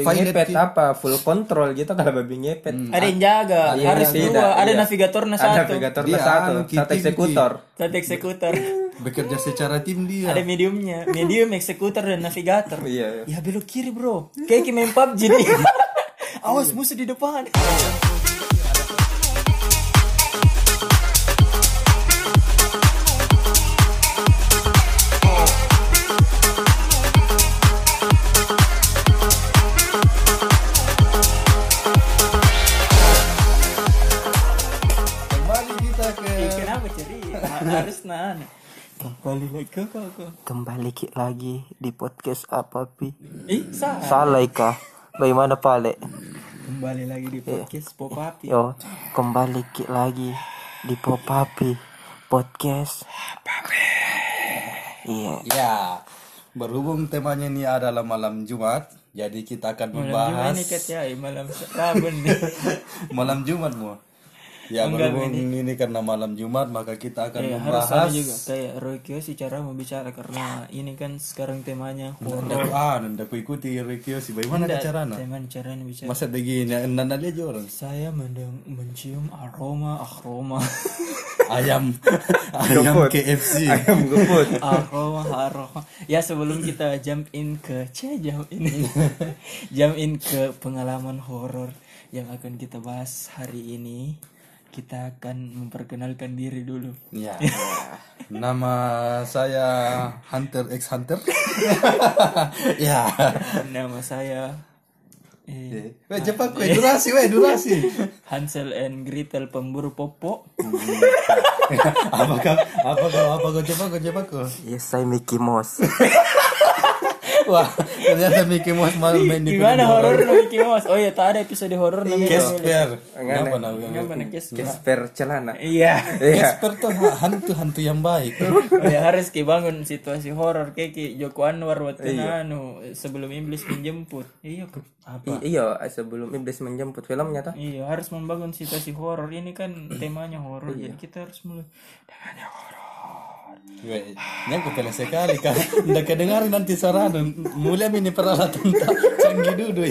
babi 0.00 0.06
Violet 0.10 0.26
ngepet 0.30 0.48
ki- 0.48 0.56
apa 0.56 0.86
full 0.92 1.16
control 1.20 1.68
gitu 1.72 1.92
kalau 1.92 2.12
babi 2.14 2.34
ngepet. 2.38 2.74
Ada 2.88 3.04
yang 3.04 3.18
jaga, 3.18 3.62
Iya, 3.72 3.86
harus 3.86 4.08
tidak, 4.10 4.32
dua, 4.32 4.48
ada 4.56 4.66
iya. 4.66 4.78
navigatornya 4.78 5.36
Ada 5.36 5.44
satu, 5.44 5.58
navigator 5.68 6.02
Dia 6.02 6.18
satu, 6.18 6.50
anu, 6.50 6.60
satu 6.66 6.92
eksekutor. 6.92 7.50
satu 7.74 7.94
eksekutor. 7.94 8.52
bekerja 9.00 9.36
secara 9.36 9.80
tim 9.80 10.04
dia 10.04 10.28
ada 10.28 10.42
mediumnya, 10.42 11.08
medium 11.08 11.52
eksekutor 11.52 12.04
dan 12.04 12.20
navigator. 12.20 12.80
Iya. 12.80 13.24
Ya 13.24 13.40
belok 13.40 13.64
kiri 13.64 13.88
bro, 13.90 14.28
kayak 14.38 14.60
kayak 14.62 14.74
main 14.74 14.90
PUBG 14.90 15.20
nih. 15.30 15.46
Awas 16.46 16.72
musuh 16.72 16.94
di 16.94 17.04
depan. 17.04 17.48
Nanya. 38.10 38.48
Kembali 38.98 39.46
lagi 39.54 39.70
ke 39.70 39.86
kok. 39.86 40.42
Kembali 40.42 40.90
lagi 41.14 41.62
di 41.78 41.94
podcast 41.94 42.42
apa 42.50 42.90
pi? 42.90 43.14
Ih, 43.46 43.70
salah. 43.70 44.02
Salah 44.02 44.42
kah? 44.50 44.74
Bagaimana 45.14 45.54
pale? 45.54 45.94
Kembali 46.66 47.06
lagi 47.06 47.30
di 47.30 47.38
podcast 47.38 47.94
Popapi. 47.94 48.50
Yo, 48.50 48.74
kembali 49.14 49.62
lagi 49.86 50.34
di 50.90 50.94
Popapi 50.98 51.70
podcast. 52.26 53.06
Iya. 55.06 55.34
ya 55.48 55.74
berhubung 56.52 57.08
temanya 57.08 57.48
ini 57.48 57.64
adalah 57.64 58.04
malam 58.04 58.44
Jumat 58.44 58.90
jadi 59.14 59.42
kita 59.42 59.78
akan 59.78 59.88
Malam 59.90 59.98
membahas 60.12 60.28
Jumat 60.28 60.54
ini 60.54 60.64
kat 60.68 60.82
ya, 60.86 61.00
malam 61.16 61.46
Rabu 61.48 62.06
nih. 62.10 62.38
malam 63.18 63.38
Jumat 63.48 63.72
mu 63.74 64.09
ya 64.70 64.86
berhubung 64.86 65.34
ini. 65.34 65.74
karena 65.74 66.00
malam 66.00 66.38
Jumat 66.38 66.70
maka 66.70 66.94
kita 66.94 67.28
akan 67.34 67.42
Ya, 67.42 67.58
harus 67.58 67.90
ada 67.90 68.06
membahas 68.06 68.12
juga 68.14 68.34
kayak 68.46 68.72
Roy 68.78 68.98
Kiyoshi 69.02 69.32
cara 69.34 69.56
membicara 69.58 70.08
karena 70.14 70.46
ini 70.70 70.94
kan 70.94 71.18
sekarang 71.18 71.66
temanya 71.66 72.14
horor. 72.22 72.46
Ndak 72.46 72.70
ah 72.72 73.02
ku 73.26 73.34
ikuti 73.34 73.76
Rikyo 73.82 74.22
sih 74.22 74.32
bagaimana 74.32 74.70
caranya 74.78 75.18
Tema 75.18 75.36
cara 75.50 75.74
bicara. 75.76 76.06
masa 76.06 76.24
begini 76.30 76.70
nanda 76.86 77.18
aja 77.18 77.42
orang 77.42 77.66
Saya 77.66 78.14
mendeng 78.14 78.62
mencium 78.64 79.26
aroma 79.34 80.00
aroma 80.00 80.62
ayam 81.56 81.90
ayam 82.54 82.94
KFC 83.12 83.66
Ayam 83.66 84.06
geput. 84.06 84.48
aroma 84.62 85.22
aroma. 85.50 85.80
Ya 86.06 86.22
sebelum 86.22 86.62
kita 86.62 86.96
jump 87.02 87.26
in 87.34 87.58
ke 87.58 87.90
C 87.90 88.22
jump 88.22 88.46
in 88.54 88.86
jump 89.74 89.94
in 89.98 90.16
ke 90.16 90.54
pengalaman 90.62 91.18
horor 91.18 91.74
yang 92.10 92.26
akan 92.30 92.58
kita 92.58 92.82
bahas 92.82 93.30
hari 93.30 93.78
ini, 93.78 94.18
kita 94.70 95.18
akan 95.18 95.66
memperkenalkan 95.66 96.38
diri 96.38 96.62
dulu. 96.62 96.94
ya 97.10 97.34
nama 98.30 98.74
saya 99.26 99.66
Hunter 100.30 100.70
X 100.70 100.94
Hunter 100.94 101.18
ya 102.86 103.10
Nama 103.74 103.98
saya 103.98 104.54
eh, 105.50 105.98
Weh 106.06 106.20
cepat 106.22 106.54
weh 106.54 106.70
durasi 106.70 107.10
weh 107.10 107.26
durasi 107.26 107.74
Hansel 108.30 108.70
and 108.70 109.02
Gretel 109.02 109.50
pemburu 109.50 109.98
popo. 109.98 110.46
apa 112.14 112.34
kau 112.38 112.56
apa 112.86 113.06
kau 113.10 113.26
apa 113.34 113.46
kau 113.50 113.62
coba 113.62 113.84
kau 113.90 114.00
coba 114.00 114.20
kau 114.26 114.46
Yes, 114.62 114.86
saya 114.86 115.02
Mickey 115.02 115.42
Mouse. 115.42 115.82
Wah 117.50 117.68
ternyata 117.98 118.46
Mickey 118.46 118.72
Mouse 118.72 118.96
malu 118.96 119.26
main 119.26 119.42
di 119.42 119.58
Gimana 119.58 119.84
horor 119.90 120.14
lu 120.22 120.32
Mickey 120.46 120.62
Mouse? 120.62 120.86
Oh 120.86 120.94
iya, 120.96 121.10
tak 121.10 121.34
ada 121.34 121.38
episode 121.42 121.74
horor 121.74 122.06
namanya. 122.06 122.30
Casper 122.30 122.88
apa 123.18 123.56
namanya 123.58 124.26
kes? 124.30 124.54
Kesper 124.54 125.10
celana. 125.10 125.58
Iya. 125.58 125.98
Casper 126.16 126.78
tuh 126.78 126.90
hantu 126.94 127.52
hantu 127.58 127.80
yang 127.82 128.00
baik 128.00 128.38
Oh 128.40 128.86
ya 128.86 129.10
harus 129.10 129.34
ki 129.34 129.42
bangun 129.42 129.82
situasi 129.82 130.30
horor 130.30 130.72
kayak 130.72 130.94
ki 130.94 131.18
Joko 131.18 131.44
Anwar 131.44 131.82
waktu 131.82 132.16
anu 132.16 132.80
sebelum 132.94 133.28
iblis 133.34 133.66
menjemput. 133.66 134.24
Iya 134.46 134.70
kok. 134.70 134.86
Apa? 135.10 135.42
Iya, 135.42 135.74
sebelum 135.90 136.30
iblis 136.38 136.62
menjemput 136.62 137.02
filmnya 137.02 137.42
tuh. 137.42 137.54
Iya 137.58 137.90
harus 137.90 138.14
membangun 138.14 138.54
situasi 138.54 138.94
horor 138.94 139.26
ini 139.34 139.50
kan 139.50 139.90
temanya 139.98 140.38
horor 140.38 140.70
jadi 140.70 140.94
kita 140.94 141.26
harus 141.26 141.42
mulai 141.42 141.66
dengannya 142.06 142.46
horor. 142.46 142.79
Aku 144.50 144.68
pernah 144.76 144.92
sekali 144.92 145.40
kan. 145.40 145.56
Nggak 145.88 146.04
kedengaran 146.04 146.52
nanti 146.52 146.76
suara 146.76 147.08
mulai 147.56 147.88
ini 147.88 148.12
peralatan 148.12 148.76
canggih 149.16 149.54
dulu. 149.56 149.82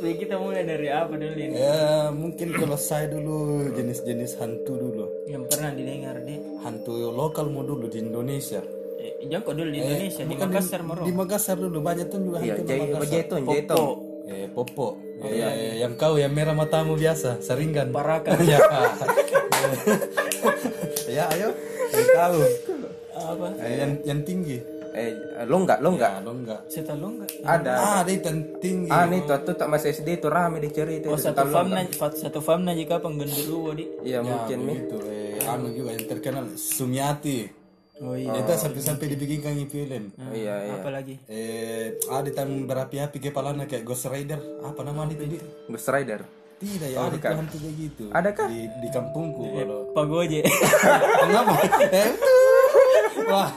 Jadi 0.00 0.14
kita 0.24 0.40
mulai 0.40 0.64
dari 0.64 0.88
apa 0.88 1.12
dulu 1.12 1.36
ini? 1.36 1.60
Ya 1.60 2.08
mungkin 2.08 2.56
kalau 2.56 2.80
saya 2.80 3.12
dulu 3.12 3.68
jenis-jenis 3.76 4.40
hantu 4.40 4.80
dulu. 4.80 5.04
Yang 5.28 5.44
pernah 5.52 5.70
didengar 5.76 6.16
deh. 6.24 6.40
Hantu 6.64 7.12
lokal 7.12 7.52
mau 7.52 7.68
dulu 7.68 7.84
di 7.92 8.00
Indonesia. 8.00 8.64
Eh, 9.00 9.28
Joko 9.28 9.52
dulu 9.52 9.68
di 9.68 9.84
Indonesia 9.84 10.24
di 10.24 10.36
Makassar 10.40 10.80
moro. 10.80 11.04
Di 11.04 11.12
Makassar 11.12 11.56
dulu 11.60 11.84
banyak 11.84 12.06
tuh 12.08 12.20
juga 12.20 12.38
Iya, 12.40 12.56
hantu 12.56 12.62
di 12.64 12.80
Makassar. 12.80 13.24
Popo, 13.44 13.84
Eh, 14.30 14.46
Popo. 14.48 14.88
Eh, 15.20 15.84
yang 15.84 16.00
kau 16.00 16.16
yang 16.16 16.32
merah 16.32 16.56
matamu 16.56 16.96
biasa, 16.96 17.44
seringan. 17.44 17.92
Parakan. 17.92 18.40
ya. 18.48 18.56
ya, 21.10 21.24
ayo. 21.30 21.48
Yang 21.90 22.08
kau. 22.10 22.38
apa? 23.10 23.46
Eh, 23.58 23.74
yang 23.76 23.92
yang 24.06 24.20
tinggi. 24.22 24.58
Eh, 24.90 25.14
lo 25.46 25.62
enggak, 25.62 25.78
lo 25.78 25.94
enggak. 25.94 26.12
Ya, 26.12 26.20
lo 26.20 26.32
enggak. 26.34 26.60
Setalong 26.66 27.14
enggak? 27.14 27.30
Ada. 27.46 27.72
Ah, 27.78 27.96
ada 28.02 28.10
yang 28.10 28.38
tinggi. 28.58 28.90
Ah, 28.90 29.06
nih 29.06 29.22
tuh, 29.22 29.38
tuh 29.46 29.54
tak 29.54 29.70
masih 29.70 29.94
SD 29.94 30.18
itu 30.18 30.26
rame 30.26 30.58
dicerita 30.58 31.06
Oh 31.06 31.14
itu 31.14 31.22
satu 31.22 31.46
kalau 31.46 31.54
famna 31.62 31.80
satu 32.10 32.40
famna 32.42 32.70
jika 32.74 32.98
penggendulu 32.98 33.70
di. 33.78 33.86
Iya, 34.02 34.18
Ya, 34.18 34.26
mungkin 34.26 34.58
nih. 34.66 34.78
begitu. 34.82 34.96
Eh, 35.06 35.46
anu 35.46 35.70
juga 35.70 35.90
yang 35.94 36.06
terkenal 36.10 36.44
Sumiati. 36.58 37.38
Oh 38.00 38.16
iya. 38.16 38.32
Itu 38.32 38.50
sampai-sampai 38.50 39.06
dibikinkan 39.12 39.54
di 39.54 39.68
film. 39.68 40.10
Iya, 40.32 40.54
iya. 40.64 40.74
Apa 40.74 40.88
lagi? 40.90 41.14
Eh, 41.28 42.00
ada 42.08 42.30
yang 42.32 42.64
berapi-api 42.64 43.20
kepalanya 43.20 43.68
kayak 43.68 43.84
Ghost 43.84 44.08
Rider. 44.08 44.40
Apa 44.64 44.80
namanya 44.82 45.14
itu? 45.14 45.38
Ghost 45.68 45.86
Rider. 45.86 46.24
Tidak 46.60 46.92
ya, 46.92 47.08
ada 47.08 47.16
tuh 47.16 47.32
hantu 47.40 47.56
kayak 47.56 47.74
gitu. 47.80 48.04
Adakah? 48.12 48.46
Di, 48.52 48.60
di 48.68 48.88
kampungku 48.92 49.44
kalau. 49.48 49.78
Pagoje. 49.96 50.44
Kenapa? 50.44 51.52
Eh, 51.90 52.12
Wah. 53.32 53.48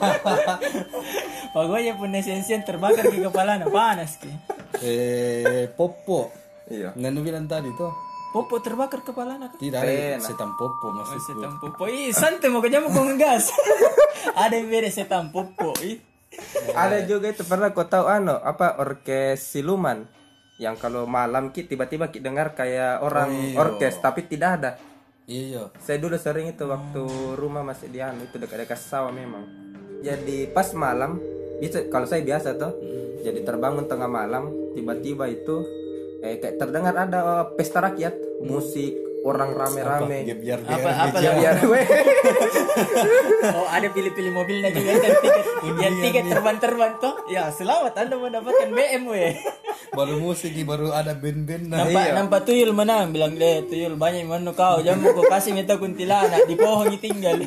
Pagoje 1.56 1.92
punya 2.00 2.24
sensian 2.24 2.64
terbakar 2.64 3.04
ke 3.12 3.20
kepala 3.20 3.60
panas 3.68 4.16
ki. 4.24 4.32
Eh, 4.80 5.68
Popo. 5.76 6.32
Iya. 6.72 6.96
Nanu 6.96 7.28
bilang 7.28 7.44
tadi 7.44 7.68
tuh. 7.76 7.92
Popo 8.32 8.64
terbakar 8.64 9.04
kepala 9.04 9.36
nak. 9.36 9.60
Tidak 9.60 9.78
ada 9.78 10.18
setan 10.24 10.56
Popo 10.56 10.90
Oh, 10.90 10.96
maksudku. 10.96 11.28
setan 11.28 11.54
popo. 11.60 11.84
Ih, 11.92 12.10
santai 12.16 12.50
mau 12.50 12.64
kamu 12.64 12.88
kau 12.90 13.06
ngegas. 13.06 13.52
Ada 14.48 14.58
yang 14.58 14.72
beda 14.74 14.90
setan 14.90 15.30
popo. 15.30 15.76
Ih. 15.84 16.00
Ada 16.74 17.06
juga 17.06 17.30
itu 17.30 17.46
pernah 17.46 17.70
kau 17.76 17.86
tahu 17.86 18.10
ano 18.10 18.42
apa 18.42 18.82
orkes 18.82 19.54
siluman 19.54 20.10
yang 20.64 20.80
kalau 20.80 21.04
malam 21.04 21.52
ki 21.52 21.68
tiba-tiba 21.68 22.08
ki 22.08 22.24
dengar 22.24 22.56
kayak 22.56 23.04
orang 23.04 23.60
orkes 23.60 24.00
tapi 24.00 24.24
tidak 24.24 24.50
ada. 24.64 24.72
Iya. 25.28 25.72
Saya 25.80 26.00
dulu 26.00 26.16
sering 26.16 26.52
itu 26.52 26.64
waktu 26.64 27.04
rumah 27.36 27.64
masih 27.64 27.92
di 27.92 28.00
anu 28.00 28.24
itu 28.24 28.40
dekat-dekat 28.40 28.80
sawah 28.80 29.12
memang. 29.12 29.44
Jadi 30.04 30.48
pas 30.52 30.68
malam 30.72 31.20
bisa 31.60 31.84
kalau 31.88 32.08
saya 32.08 32.24
biasa 32.24 32.56
tuh 32.60 32.76
jadi 33.24 33.40
terbangun 33.44 33.88
tengah 33.88 34.08
malam 34.08 34.52
tiba-tiba 34.76 35.32
itu 35.32 35.64
eh 36.24 36.40
kayak 36.40 36.60
terdengar 36.60 36.96
ada 36.96 37.48
pesta 37.56 37.84
rakyat 37.84 38.44
musik 38.44 38.96
orang 39.24 39.50
rame-rame 39.56 40.18
biar 40.36 40.60
Apa 40.68 40.76
biar 40.76 40.96
apa 41.00 41.18
biar 41.20 41.56
Oh, 43.44 43.68
ada 43.68 43.88
pilih-pilih 43.92 44.32
mobilnya 44.32 44.72
juga 44.72 45.00
kan 45.00 45.12
tiket. 45.20 45.46
Yang 45.80 45.96
tiket 46.00 46.24
terbang-terbang 46.32 46.92
tuh. 47.00 47.16
Ya, 47.28 47.52
selamat 47.52 47.94
Anda 48.00 48.16
mendapatkan 48.20 48.70
BMW. 48.72 49.36
baru 49.94 50.18
musik 50.18 50.58
baru 50.66 50.90
ada 50.90 51.14
band-band 51.14 51.70
nah. 51.70 51.86
Nampak 51.86 52.06
nampak 52.18 52.40
tuyul 52.50 52.74
mana 52.74 53.06
bilang 53.06 53.38
deh 53.38 53.62
tuyul 53.70 53.94
banyak 53.94 54.26
mana 54.26 54.50
kau 54.50 54.82
jamu 54.82 55.14
kau 55.14 55.22
kasih 55.30 55.54
minta 55.54 55.78
kuntilanak 55.78 56.50
di 56.50 56.56
pohon 56.58 56.98
tinggal. 56.98 57.38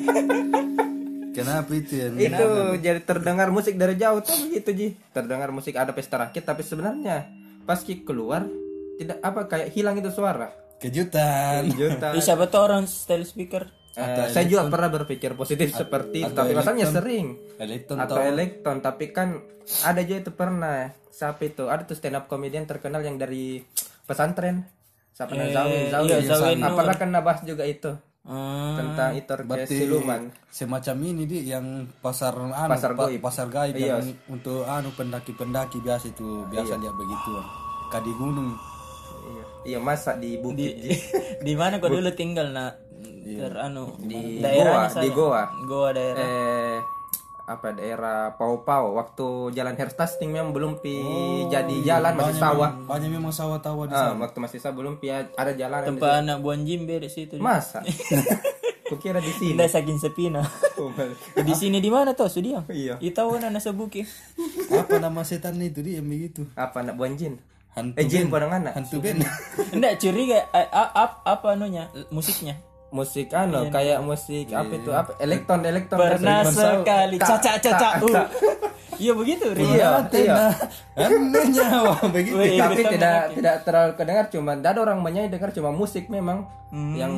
Kenapa 1.37 1.69
itu 1.77 2.01
ya? 2.01 2.09
itu 2.17 2.49
jadi 2.81 3.01
terdengar 3.05 3.53
musik 3.53 3.77
dari 3.77 3.99
jauh 3.99 4.25
tuh 4.25 4.33
begitu 4.49 4.71
ji 4.73 4.89
terdengar 5.13 5.53
musik 5.53 5.77
ada 5.77 5.93
pesta 5.93 6.17
rakyat 6.17 6.45
tapi 6.49 6.65
sebenarnya 6.65 7.29
pas 7.69 7.77
ki 7.83 8.09
keluar 8.09 8.49
tidak 8.97 9.21
apa 9.21 9.45
kayak 9.45 9.69
hilang 9.77 10.01
itu 10.01 10.09
suara 10.09 10.49
Kejutan. 10.77 11.63
juta 11.67 12.09
Ih, 12.13 12.21
siapa 12.21 12.47
tuh 12.47 12.61
orang 12.61 12.85
style 12.85 13.25
speaker? 13.25 13.65
Eh, 13.97 14.29
saya 14.29 14.45
juga 14.45 14.69
pernah 14.69 14.93
berpikir 14.93 15.33
positif 15.33 15.73
seperti 15.73 16.21
itu 16.21 16.29
tapi 16.31 16.53
masalahnya 16.53 16.85
sering 16.85 17.33
Elektron 17.57 17.97
atau 17.97 18.21
elektron 18.21 18.85
tapi 18.85 19.09
kan 19.09 19.41
ada 19.83 20.05
juga 20.05 20.21
itu 20.21 20.31
pernah 20.31 20.85
siapa 21.09 21.41
itu 21.43 21.65
ada 21.65 21.81
tuh 21.83 21.97
stand 21.97 22.13
up 22.13 22.29
comedian 22.29 22.69
terkenal 22.69 23.01
yang 23.01 23.17
dari 23.17 23.65
pesantren 24.05 24.69
siapa 25.11 25.33
namanya 25.33 25.65
Zawin 25.65 25.85
Zawin 25.89 26.09
iya, 26.13 26.29
Zawin 26.29 26.59
kena 26.93 27.25
bahas 27.25 27.41
juga 27.43 27.65
itu 27.65 27.97
Hmm. 28.21 28.75
tentang 28.75 29.15
itu 29.15 29.33
siluman 29.65 30.35
semacam 30.51 30.97
ini 31.01 31.25
di 31.25 31.47
yang 31.47 31.63
pasar 31.97 32.35
anu, 32.35 32.69
Pasar 32.69 32.91
pa- 32.93 33.07
goib. 33.07 33.23
pasar 33.23 33.47
gaib 33.47 33.79
Iya. 33.79 33.97
yang 33.97 34.03
untuk 34.27 34.67
anu 34.67 34.91
pendaki-pendaki 34.93 35.79
biasa 35.79 36.11
itu 36.11 36.43
biasa 36.45 36.75
lihat 36.75 36.91
begitu. 36.93 37.33
Kadi 37.87 38.11
gunung. 38.13 38.51
Iya 39.67 39.77
iya 39.77 39.79
masa 39.83 40.15
di 40.15 40.39
bukit 40.39 40.57
di 40.57 40.67
Ji. 40.79 40.91
di 41.47 41.53
mana 41.59 41.83
kau 41.83 41.91
dulu 41.91 42.15
tinggal 42.15 42.55
nak? 42.55 42.79
Ter 43.27 43.53
anu 43.59 43.99
di 43.99 44.39
daerahnya 44.39 44.87
goa 44.87 45.03
di 45.03 45.11
sana. 45.11 45.17
goa. 45.19 45.43
Goa 45.67 45.89
daerah. 45.91 46.23
Eh 46.23 46.79
apa 47.47 47.79
daerah 47.79 48.35
Pau 48.35 48.67
Pau 48.67 48.99
waktu 48.99 49.55
jalan 49.55 49.79
Herstasting 49.79 50.35
memang 50.35 50.51
belum 50.51 50.83
pi 50.83 50.99
jadi 51.47 51.75
jalan 51.87 52.19
masih 52.19 52.43
sawah. 52.43 52.75
Banyak 52.87 53.11
memang 53.11 53.31
sawah 53.31 53.63
tawa 53.63 53.87
di 53.87 53.95
ah, 53.95 54.19
waktu 54.19 54.39
masih 54.43 54.59
sawah 54.59 54.75
belum 54.75 54.99
pi 54.99 55.15
ada 55.15 55.53
jalan 55.55 55.95
tempat 55.95 56.27
anak 56.27 56.43
buan 56.43 56.67
jimbe 56.67 56.99
di 56.99 57.07
situ. 57.07 57.39
Masa? 57.39 57.87
Kukira 58.91 59.19
di 59.19 59.31
sini. 59.35 59.55
Tidak 59.55 59.67
saking 59.67 59.99
sepina 59.99 60.43
Oh, 60.79 60.91
balik. 60.95 61.19
di 61.43 61.55
sini 61.59 61.83
di 61.83 61.91
mana 61.91 62.15
tuh 62.15 62.31
sudiang? 62.31 62.69
Iya. 62.71 63.01
itaw 63.01 63.33
na 63.41 63.49
nasa 63.49 63.73
buki 63.73 64.05
Apa 64.71 65.01
nama 65.01 65.25
setan 65.25 65.59
itu 65.59 65.81
dia 65.83 66.05
begitu? 66.05 66.45
apa 66.55 66.85
anak 66.85 66.95
buan 66.95 67.17
jin 67.17 67.41
Hantu 67.77 67.97
eh 68.01 68.05
jin 68.09 68.33
anak. 68.33 68.73
Hantu 68.73 68.97
Ben. 69.05 69.21
enggak 69.77 69.95
curiga 70.01 70.49
eh, 70.49 70.69
a- 70.73 70.93
ap- 70.97 71.21
apa 71.23 71.47
anunya? 71.53 71.93
Musiknya. 72.09 72.57
Musik 72.89 73.29
anu 73.37 73.69
kayak 73.69 74.01
musik 74.01 74.49
apa 74.51 74.73
itu? 74.73 74.89
Apa? 74.89 75.11
Elektron 75.21 75.61
elektron. 75.61 76.01
Pernah 76.01 76.41
Elektron. 76.41 76.81
sekali. 76.81 77.17
Caca 77.21 77.53
caca 77.61 77.89
uh. 78.01 78.25
iya 78.97 79.13
begitu. 79.13 79.53
Iya 79.53 80.09
iya. 80.09 80.49
Nyawa 81.53 82.01
begitu. 82.09 82.41
Wih, 82.41 82.57
tapi 82.57 82.83
tidak 82.89 83.37
tidak 83.37 83.55
terlalu 83.69 83.93
kedengar 83.95 84.25
cuma 84.33 84.57
ada 84.57 84.79
orang 84.81 85.05
menyanyi 85.05 85.29
dengar 85.29 85.53
cuma 85.53 85.69
musik 85.69 86.09
memang 86.09 86.49
Hmm. 86.67 86.99
yang 86.99 87.15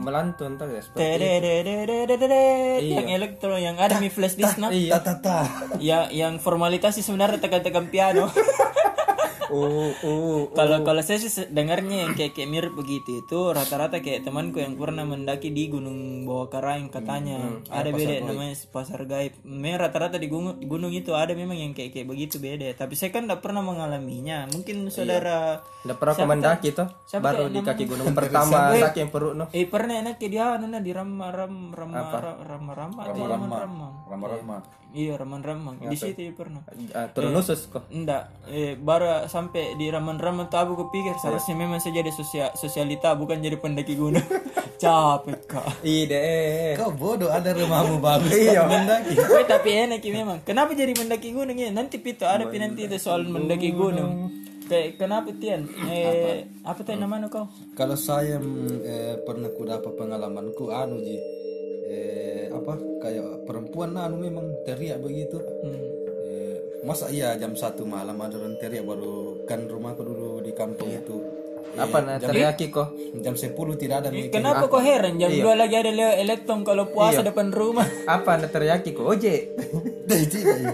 melantun 0.00 0.56
tuh 0.56 0.64
ya 0.64 0.80
seperti 0.80 1.04
Tedededededede, 1.04 2.40
yang 2.80 3.04
elektro 3.12 3.52
yang 3.60 3.76
ada 3.76 4.00
mi 4.00 4.08
flash 4.08 4.32
disk 4.32 4.56
nah 4.56 4.72
iya. 4.72 4.96
Tata. 4.96 5.44
yang 5.76 6.08
yang 6.08 6.32
formalitas 6.40 6.96
sih 6.96 7.04
sebenarnya 7.04 7.36
tekan-tekan 7.36 7.92
piano 7.92 8.32
uh 9.52 9.92
uh 10.04 10.38
kalau 10.52 10.82
kalau 10.82 11.02
saya 11.04 11.22
sih 11.22 11.48
dengarnya 11.48 12.08
yang 12.08 12.12
kayak 12.18 12.34
kayak 12.34 12.50
mirip 12.50 12.72
begitu. 12.74 13.22
Itu 13.22 13.54
rata-rata 13.54 14.02
kayak 14.02 14.26
temanku 14.26 14.58
yang 14.58 14.74
pernah 14.74 15.06
mendaki 15.06 15.54
di 15.54 15.70
Gunung 15.70 16.26
Bawah 16.26 16.50
Karaing 16.50 16.90
katanya. 16.90 17.62
Ada 17.70 17.94
beda 17.94 18.26
namanya 18.26 18.54
pasar 18.68 19.06
gaib. 19.06 19.38
Memang 19.46 19.86
rata-rata 19.86 20.18
di 20.18 20.26
gunung, 20.26 20.58
gunung 20.60 20.90
itu 20.90 21.14
ada 21.14 21.32
memang 21.32 21.56
yang 21.56 21.72
kayak 21.72 21.94
kayak 21.94 22.08
begitu 22.10 22.42
beda. 22.42 22.74
Tapi 22.74 22.98
saya 22.98 23.14
kan 23.14 23.30
tidak 23.30 23.40
pernah 23.46 23.62
mengalaminya. 23.62 24.50
Mungkin 24.50 24.90
saudara 24.90 25.62
udah 25.86 25.96
pernah 25.96 26.14
ke 26.18 26.24
mendaki 26.26 26.68
tuh. 26.74 26.88
Siapa 27.06 27.24
baru 27.24 27.44
di 27.52 27.60
kaki 27.62 27.84
gunung 27.86 28.12
pertama 28.16 28.58
kaki 28.74 28.98
yang 29.04 29.10
perut 29.12 29.34
no 29.36 29.44
eh 29.52 29.66
pernah 29.68 29.94
enak 30.00 30.16
kayak 30.16 30.30
dia 30.32 30.44
anu 30.56 30.66
nah, 30.70 30.80
di 30.82 30.92
ram 30.94 31.10
ram 31.18 31.54
ram 31.74 31.90
ram 31.92 32.36
ram 32.40 32.64
ram 32.72 32.92
atau 32.96 33.22
raman 33.26 33.50
ramang 33.50 33.94
Rama-rama. 34.08 34.56
iya 34.96 35.12
raman 35.20 35.40
ramang 35.44 35.76
di 35.84 35.96
situ 36.00 36.20
ya 36.24 36.32
pernah. 36.32 36.64
Ah, 36.96 37.12
turun 37.12 37.36
usus 37.36 37.68
kok. 37.68 37.84
Enggak, 37.92 38.32
eh, 38.48 38.72
baru 38.72 39.28
sampai 39.38 39.78
di 39.78 39.86
raman-raman 39.86 40.50
tuh 40.50 40.58
aku 40.58 40.74
kepikir 40.86 41.14
seharusnya 41.22 41.54
memang 41.54 41.78
saya 41.78 42.02
jadi 42.02 42.10
sosia- 42.10 42.54
sosialita 42.58 43.14
bukan 43.14 43.38
jadi 43.38 43.54
pendaki 43.54 43.94
gunung. 43.94 44.26
Capek 44.82 45.38
kak. 45.50 45.82
ide 45.82 46.74
Kau 46.78 46.94
bodoh 46.94 47.30
ada 47.30 47.50
rumahmu 47.50 47.98
bagus. 47.98 48.30
Iya. 48.30 48.62
mendaki. 48.66 49.14
Woi 49.14 49.42
tapi 49.46 49.70
enak 49.74 50.02
ya 50.02 50.10
memang. 50.14 50.38
Kenapa 50.46 50.74
jadi 50.74 50.94
mendaki 50.94 51.34
gunung 51.34 51.58
ya? 51.58 51.70
Nanti 51.70 51.98
pito 51.98 52.26
ada 52.26 52.46
pi 52.46 52.58
nanti 52.62 52.86
itu 52.86 52.98
soal 52.98 53.26
mendaki 53.26 53.74
gunung. 53.74 54.30
Kayak 54.68 55.00
kenapa 55.00 55.32
Tian? 55.34 55.64
Eh 55.88 56.46
apa 56.62 56.78
tuh 56.84 56.94
namanya 56.94 57.26
kau? 57.26 57.48
Kalau 57.74 57.96
saya 57.98 58.36
mm, 58.38 58.78
eh, 58.84 59.14
pernah 59.24 59.50
ku 59.50 59.64
dapat 59.64 59.96
pengalamanku 59.96 60.70
anu 60.70 61.00
ji 61.02 61.16
eh, 61.88 62.46
apa 62.52 62.76
kayak 63.00 63.48
perempuan 63.48 63.96
anu 63.96 64.22
memang 64.22 64.46
teriak 64.62 65.00
begitu. 65.02 65.40
Hmm. 65.42 65.87
Eh, 66.78 66.86
masa 66.86 67.10
iya 67.10 67.34
jam 67.34 67.58
satu 67.58 67.82
malam 67.82 68.14
ada 68.22 68.38
orang 68.38 68.54
teriak 68.54 68.86
baru 68.86 69.42
kan 69.50 69.66
rumahku 69.66 70.02
dulu 70.06 70.38
di 70.38 70.54
kampung 70.54 70.94
itu. 70.94 71.18
Eh, 71.74 71.82
apa 71.82 71.98
nah 72.00 72.16
teriaki 72.22 72.70
kok? 72.70 72.94
jam 73.18 73.34
10 73.34 73.54
tidak 73.74 74.06
ada 74.06 74.08
mikir. 74.14 74.30
Kenapa 74.30 74.70
kok 74.70 74.82
heran? 74.82 75.18
Jam 75.18 75.30
dua 75.34 75.58
lagi 75.58 75.74
ada 75.74 75.90
Leo 75.90 76.12
elektron 76.14 76.62
kalau 76.62 76.86
puasa 76.86 77.26
depan 77.26 77.50
rumah. 77.50 77.86
apa 78.06 78.38
anda 78.38 78.46
teriaki 78.46 78.94
kok 78.94 79.06
oje? 79.06 79.58
Dah 80.08 80.18
itu 80.18 80.38
iya. 80.38 80.72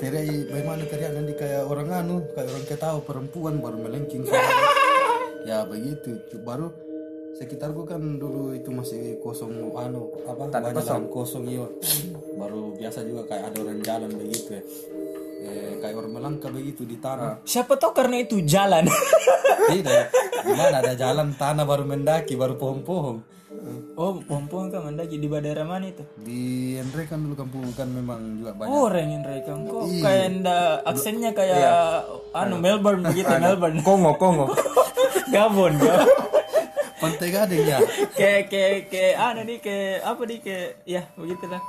teriak 0.00 0.50
bagaimana 0.50 0.82
teriak 0.88 1.12
nanti 1.14 1.32
kayak 1.36 1.62
orang 1.68 1.88
anu 1.94 2.26
kayak 2.32 2.48
orang 2.48 2.64
ketahu 2.66 2.98
perempuan 3.06 3.54
baru 3.60 3.76
melengking 3.76 4.24
ya 5.48 5.68
begitu. 5.68 6.16
Baru 6.42 6.72
sekitarku 7.36 7.84
kan 7.84 8.00
dulu 8.00 8.56
itu 8.56 8.72
masih 8.72 9.20
kosong 9.20 9.52
anu 9.76 10.10
apa 10.24 10.48
banyak 10.48 10.80
kosong. 10.80 11.04
kosong 11.12 11.44
iya. 11.44 11.68
Baru 12.40 12.72
biasa 12.74 13.04
juga 13.04 13.28
kayak 13.28 13.52
ada 13.52 13.58
orang 13.62 13.80
jalan 13.84 14.10
begitu 14.16 14.58
ya 14.58 14.64
eh, 15.42 15.72
kayak 15.82 15.96
orang 15.98 16.12
melangkah 16.14 16.48
begitu 16.48 16.86
di 16.86 16.96
tanah. 16.96 17.42
Siapa 17.42 17.74
tahu 17.74 17.92
karena 17.92 18.22
itu 18.22 18.40
jalan. 18.46 18.86
tidak 19.68 20.08
gimana? 20.46 20.78
Ada 20.80 20.94
jalan 20.94 21.34
tanah 21.34 21.64
baru 21.66 21.84
mendaki 21.84 22.34
baru 22.34 22.54
pohon-pohon. 22.54 23.16
Oh, 23.94 24.18
pompong 24.24 24.72
kan 24.72 24.82
mendaki. 24.82 25.20
Di 25.20 25.28
daerah 25.28 25.62
mana 25.62 25.86
itu? 25.86 26.02
di 26.18 26.74
Andre 26.80 27.04
kan 27.04 27.20
dulu 27.20 27.36
kampung 27.36 27.68
kan 27.76 27.86
memang 27.86 28.40
juga 28.40 28.56
banyak. 28.56 28.72
Oh, 28.72 28.88
Rengin 28.88 29.22
Rekang 29.22 29.68
kok 29.68 29.86
kayak 30.00 30.40
nda 30.40 30.80
aksennya 30.82 31.30
kayak 31.36 31.60
anu 32.32 32.58
Melbourne 32.58 33.04
begitu 33.06 33.28
Melbourne. 33.28 33.78
kongo 33.84 34.16
kongo. 34.16 34.46
Gabon, 35.34 35.76
Gabon. 35.78 36.08
pantai 36.98 37.28
gading 37.30 37.64
ya? 37.66 37.78
Kayak 38.14 38.42
kayak 38.50 38.78
kayak 38.88 39.14
anu 39.20 39.40
nih 39.44 39.58
kayak 39.60 39.96
apa 40.06 40.22
nih 40.26 40.38
kayak 40.40 40.68
ya 40.88 41.02
begitulah. 41.14 41.60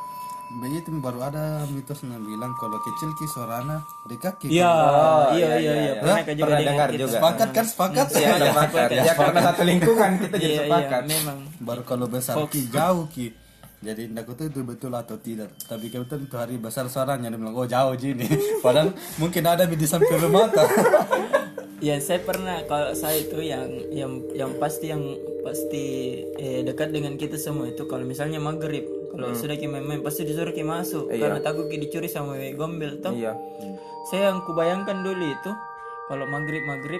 Begitu 0.56 0.94
baru 0.96 1.20
ada 1.24 1.44
mitos 1.66 2.02
yang 2.02 2.20
bilang 2.20 2.54
kalau 2.54 2.78
kecil 2.80 3.10
ki 3.12 3.26
suarana 3.28 3.78
di 4.04 4.16
kaki 4.16 4.48
Iya, 4.50 4.70
Oh, 4.70 5.26
iya 5.32 5.34
iya, 5.34 5.48
iya 5.48 5.50
iya, 5.50 5.58
iya. 5.58 5.74
iya. 5.74 5.94
Pernah 5.98 6.18
kan 6.20 6.34
juga 6.34 6.46
Pernah 6.46 6.60
dengar 6.62 6.88
gitu. 6.88 7.00
juga. 7.02 7.14
sepakat 7.16 7.50
kan 7.50 7.66
sepakat? 7.66 8.08
Ya 8.14 8.30
sepakat 8.40 8.88
ya 8.92 9.14
karena 9.14 9.40
satu 9.42 9.62
lingkungan 9.64 10.12
kita 10.20 10.36
jadi 10.36 10.46
Iya, 10.46 10.54
iya, 10.54 10.64
sepakat. 10.64 11.02
memang. 11.06 11.38
baru 11.60 11.82
kalau 11.84 12.06
besar 12.08 12.36
ki 12.46 12.62
jauh 12.68 13.06
ki. 13.08 13.28
Jadi 13.80 14.02
tidak 14.08 14.24
tahu 14.30 14.48
itu 14.48 14.60
betul 14.64 14.92
atau 14.94 15.18
tidak. 15.18 15.50
Tapi 15.60 15.86
kebetulan 15.88 16.24
itu 16.24 16.36
hari 16.38 16.56
besar 16.56 16.88
suaranya 16.88 17.28
dia 17.28 17.36
bilang 17.36 17.52
oh 17.54 17.66
jauh 17.66 17.92
gini 17.94 18.24
padahal 18.64 18.92
mungkin 19.18 19.44
ada 19.44 19.64
di 19.66 19.84
samping 19.84 20.18
rumah 20.18 20.48
tak 20.48 20.68
Ya 21.82 22.00
saya 22.00 22.24
pernah 22.24 22.64
kalau 22.64 22.96
saya 22.96 23.20
itu 23.20 23.44
yang 23.44 23.68
yang 23.92 24.24
yang 24.32 24.56
pasti 24.56 24.88
yang 24.88 25.04
pasti 25.44 25.84
eh, 26.34 26.64
dekat 26.64 26.96
dengan 26.96 27.20
kita 27.20 27.36
semua 27.36 27.68
itu 27.68 27.84
kalau 27.84 28.04
misalnya 28.04 28.40
maghrib 28.40 28.88
kalau 29.14 29.38
sudah 29.38 29.56
kita 29.56 29.70
main 29.70 30.02
pasti 30.02 30.26
disuruh 30.26 30.50
kita 30.50 30.66
masuk. 30.66 31.14
Karena 31.14 31.38
takut 31.40 31.70
kita 31.70 31.86
dicuri 31.86 32.10
sama 32.10 32.34
wewe 32.34 32.58
gombel 32.58 32.98
toh. 32.98 33.14
iya. 33.14 33.38
Saya 34.10 34.34
yang 34.34 34.42
kubayangkan 34.44 35.06
dulu 35.06 35.24
itu 35.24 35.52
kalau 36.10 36.26
maghrib 36.28 36.66
maghrib 36.66 37.00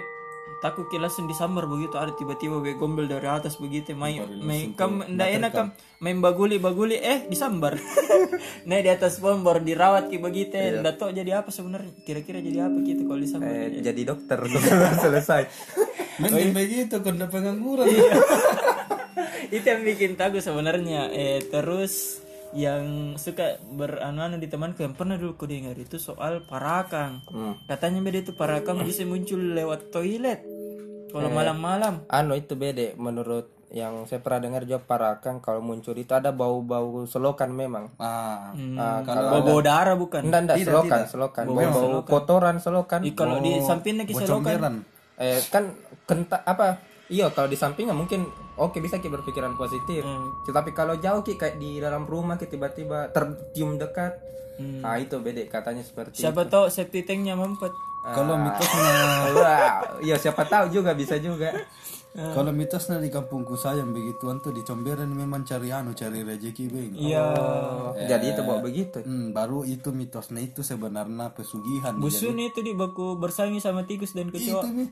takut 0.62 0.88
kita 0.88 1.04
langsung 1.04 1.28
disambar 1.28 1.68
begitu. 1.68 1.98
Ada 1.98 2.16
tiba-tiba 2.16 2.56
wewe 2.62 2.78
gombel 2.78 3.04
dari 3.04 3.28
atas 3.28 3.60
begitu 3.60 3.92
main 3.92 4.24
main 4.40 4.72
kam 4.72 5.04
ndak 5.04 5.28
enak 5.28 5.50
kam 5.52 5.66
main 6.00 6.22
baguli 6.22 6.56
baguli 6.62 6.96
eh 6.96 7.26
disambar. 7.26 7.76
Nah 8.64 8.80
di 8.80 8.88
atas 8.88 9.20
pohon 9.20 9.44
baru 9.44 9.60
dirawat 9.60 10.08
ki 10.08 10.20
begitu. 10.20 10.56
Ndak 10.56 10.96
tahu 10.96 11.12
jadi 11.12 11.44
apa 11.44 11.52
sebenarnya. 11.52 11.92
Kira-kira 12.04 12.40
jadi 12.40 12.64
apa 12.64 12.76
gitu 12.80 13.04
kalau 13.04 13.20
disambar. 13.20 13.52
Eh, 13.52 13.80
jadi 13.84 14.00
dokter. 14.08 14.38
Selesai. 15.04 15.42
Mending 16.20 16.52
begitu 16.56 16.96
kena 17.04 17.28
pengangguran 17.28 17.90
itu 19.50 19.66
yang 19.66 19.82
bikin 19.82 20.14
takut 20.14 20.40
sebenarnya. 20.40 21.10
Eh 21.12 21.44
terus 21.48 22.24
yang 22.54 23.18
suka 23.18 23.58
beranu-anu 23.74 24.38
di 24.38 24.46
temanku 24.46 24.86
yang 24.86 24.94
pernah 24.94 25.18
dulu 25.18 25.34
ku 25.34 25.44
dengar 25.50 25.74
itu 25.74 25.98
soal 25.98 26.46
parakang. 26.46 27.26
Katanya 27.66 27.98
beda 27.98 28.18
itu 28.22 28.32
parakang 28.38 28.80
bisa 28.86 29.02
muncul 29.02 29.42
lewat 29.42 29.90
toilet 29.90 30.40
kalau 31.14 31.30
malam-malam. 31.30 32.02
anu 32.10 32.34
itu 32.34 32.58
beda 32.58 32.98
menurut 32.98 33.46
yang 33.74 34.06
saya 34.06 34.22
pernah 34.22 34.46
dengar 34.46 34.62
juga 34.66 34.82
parakang 34.82 35.42
kalau 35.42 35.58
muncul 35.58 35.94
itu 35.98 36.10
ada 36.14 36.30
bau-bau 36.30 37.06
selokan 37.10 37.50
memang. 37.50 37.90
Ah. 37.98 38.54
Ah, 38.78 39.02
kalau 39.02 39.42
bawa 39.42 39.62
darah 39.62 39.98
bukan? 39.98 40.26
Enggak 40.26 40.40
enggak 40.46 40.58
selokan 40.62 41.00
selokan. 41.10 41.44
Bau-bau 41.50 42.06
kotoran 42.06 42.56
selokan. 42.62 43.02
Ih, 43.02 43.14
kalau 43.18 43.42
di 43.42 43.58
sampingnya 43.62 44.06
kisah 44.06 44.30
comberan 44.30 44.86
eh 45.18 45.38
kan 45.50 45.74
kenta 46.06 46.42
apa? 46.42 46.82
Iya 47.10 47.30
kalau 47.30 47.46
di 47.46 47.58
sampingnya 47.58 47.94
mungkin 47.94 48.26
oke 48.58 48.78
bisa 48.78 48.98
kita 48.98 49.14
berpikiran 49.14 49.58
positif. 49.58 50.02
Tetapi 50.46 50.70
kalau 50.74 50.98
jauh 50.98 51.22
ki 51.22 51.34
kayak 51.34 51.56
di 51.58 51.82
dalam 51.82 52.06
rumah 52.06 52.38
ki 52.38 52.46
tiba-tiba 52.46 53.10
tercium 53.10 53.76
dekat. 53.80 54.18
Nah 54.60 54.98
itu 55.02 55.18
beda 55.18 55.42
katanya 55.50 55.82
seperti 55.82 56.22
siapa 56.22 56.46
tahu 56.46 56.70
safety 56.70 57.02
tanknya 57.02 57.34
mampet. 57.34 57.74
Kalau 58.04 58.36
mitosnya 58.36 58.92
Wah, 59.32 59.80
iya 60.06 60.20
siapa 60.20 60.44
tahu 60.44 60.68
juga 60.68 60.92
bisa 60.92 61.16
juga. 61.16 61.56
Kalau 62.14 62.54
mitosnya 62.54 63.02
di 63.02 63.10
kampungku 63.10 63.58
saya 63.58 63.82
yang 63.82 63.90
begituan 63.90 64.38
tuh 64.38 64.54
di 64.54 64.62
comberan 64.62 65.10
memang 65.10 65.42
cari 65.42 65.74
anu 65.74 65.98
cari 65.98 66.22
rezeki 66.22 66.64
beng 66.70 66.92
iya. 66.94 67.34
Oh, 67.34 67.90
jadi 67.96 68.38
itu 68.38 68.46
bawa 68.46 68.62
begitu? 68.62 69.02
Hmm, 69.02 69.34
baru 69.34 69.66
itu 69.66 69.90
mitosnya 69.90 70.38
itu 70.38 70.62
sebenarnya 70.62 71.34
pesugihan 71.34 71.98
busun 71.98 72.38
itu 72.38 72.62
di 72.62 72.70
baku 72.70 73.18
bersaing 73.18 73.58
sama 73.58 73.82
tikus 73.82 74.14
dan 74.14 74.30
kecoa. 74.30 74.62
Itu 74.62 74.68
nih 74.70 74.88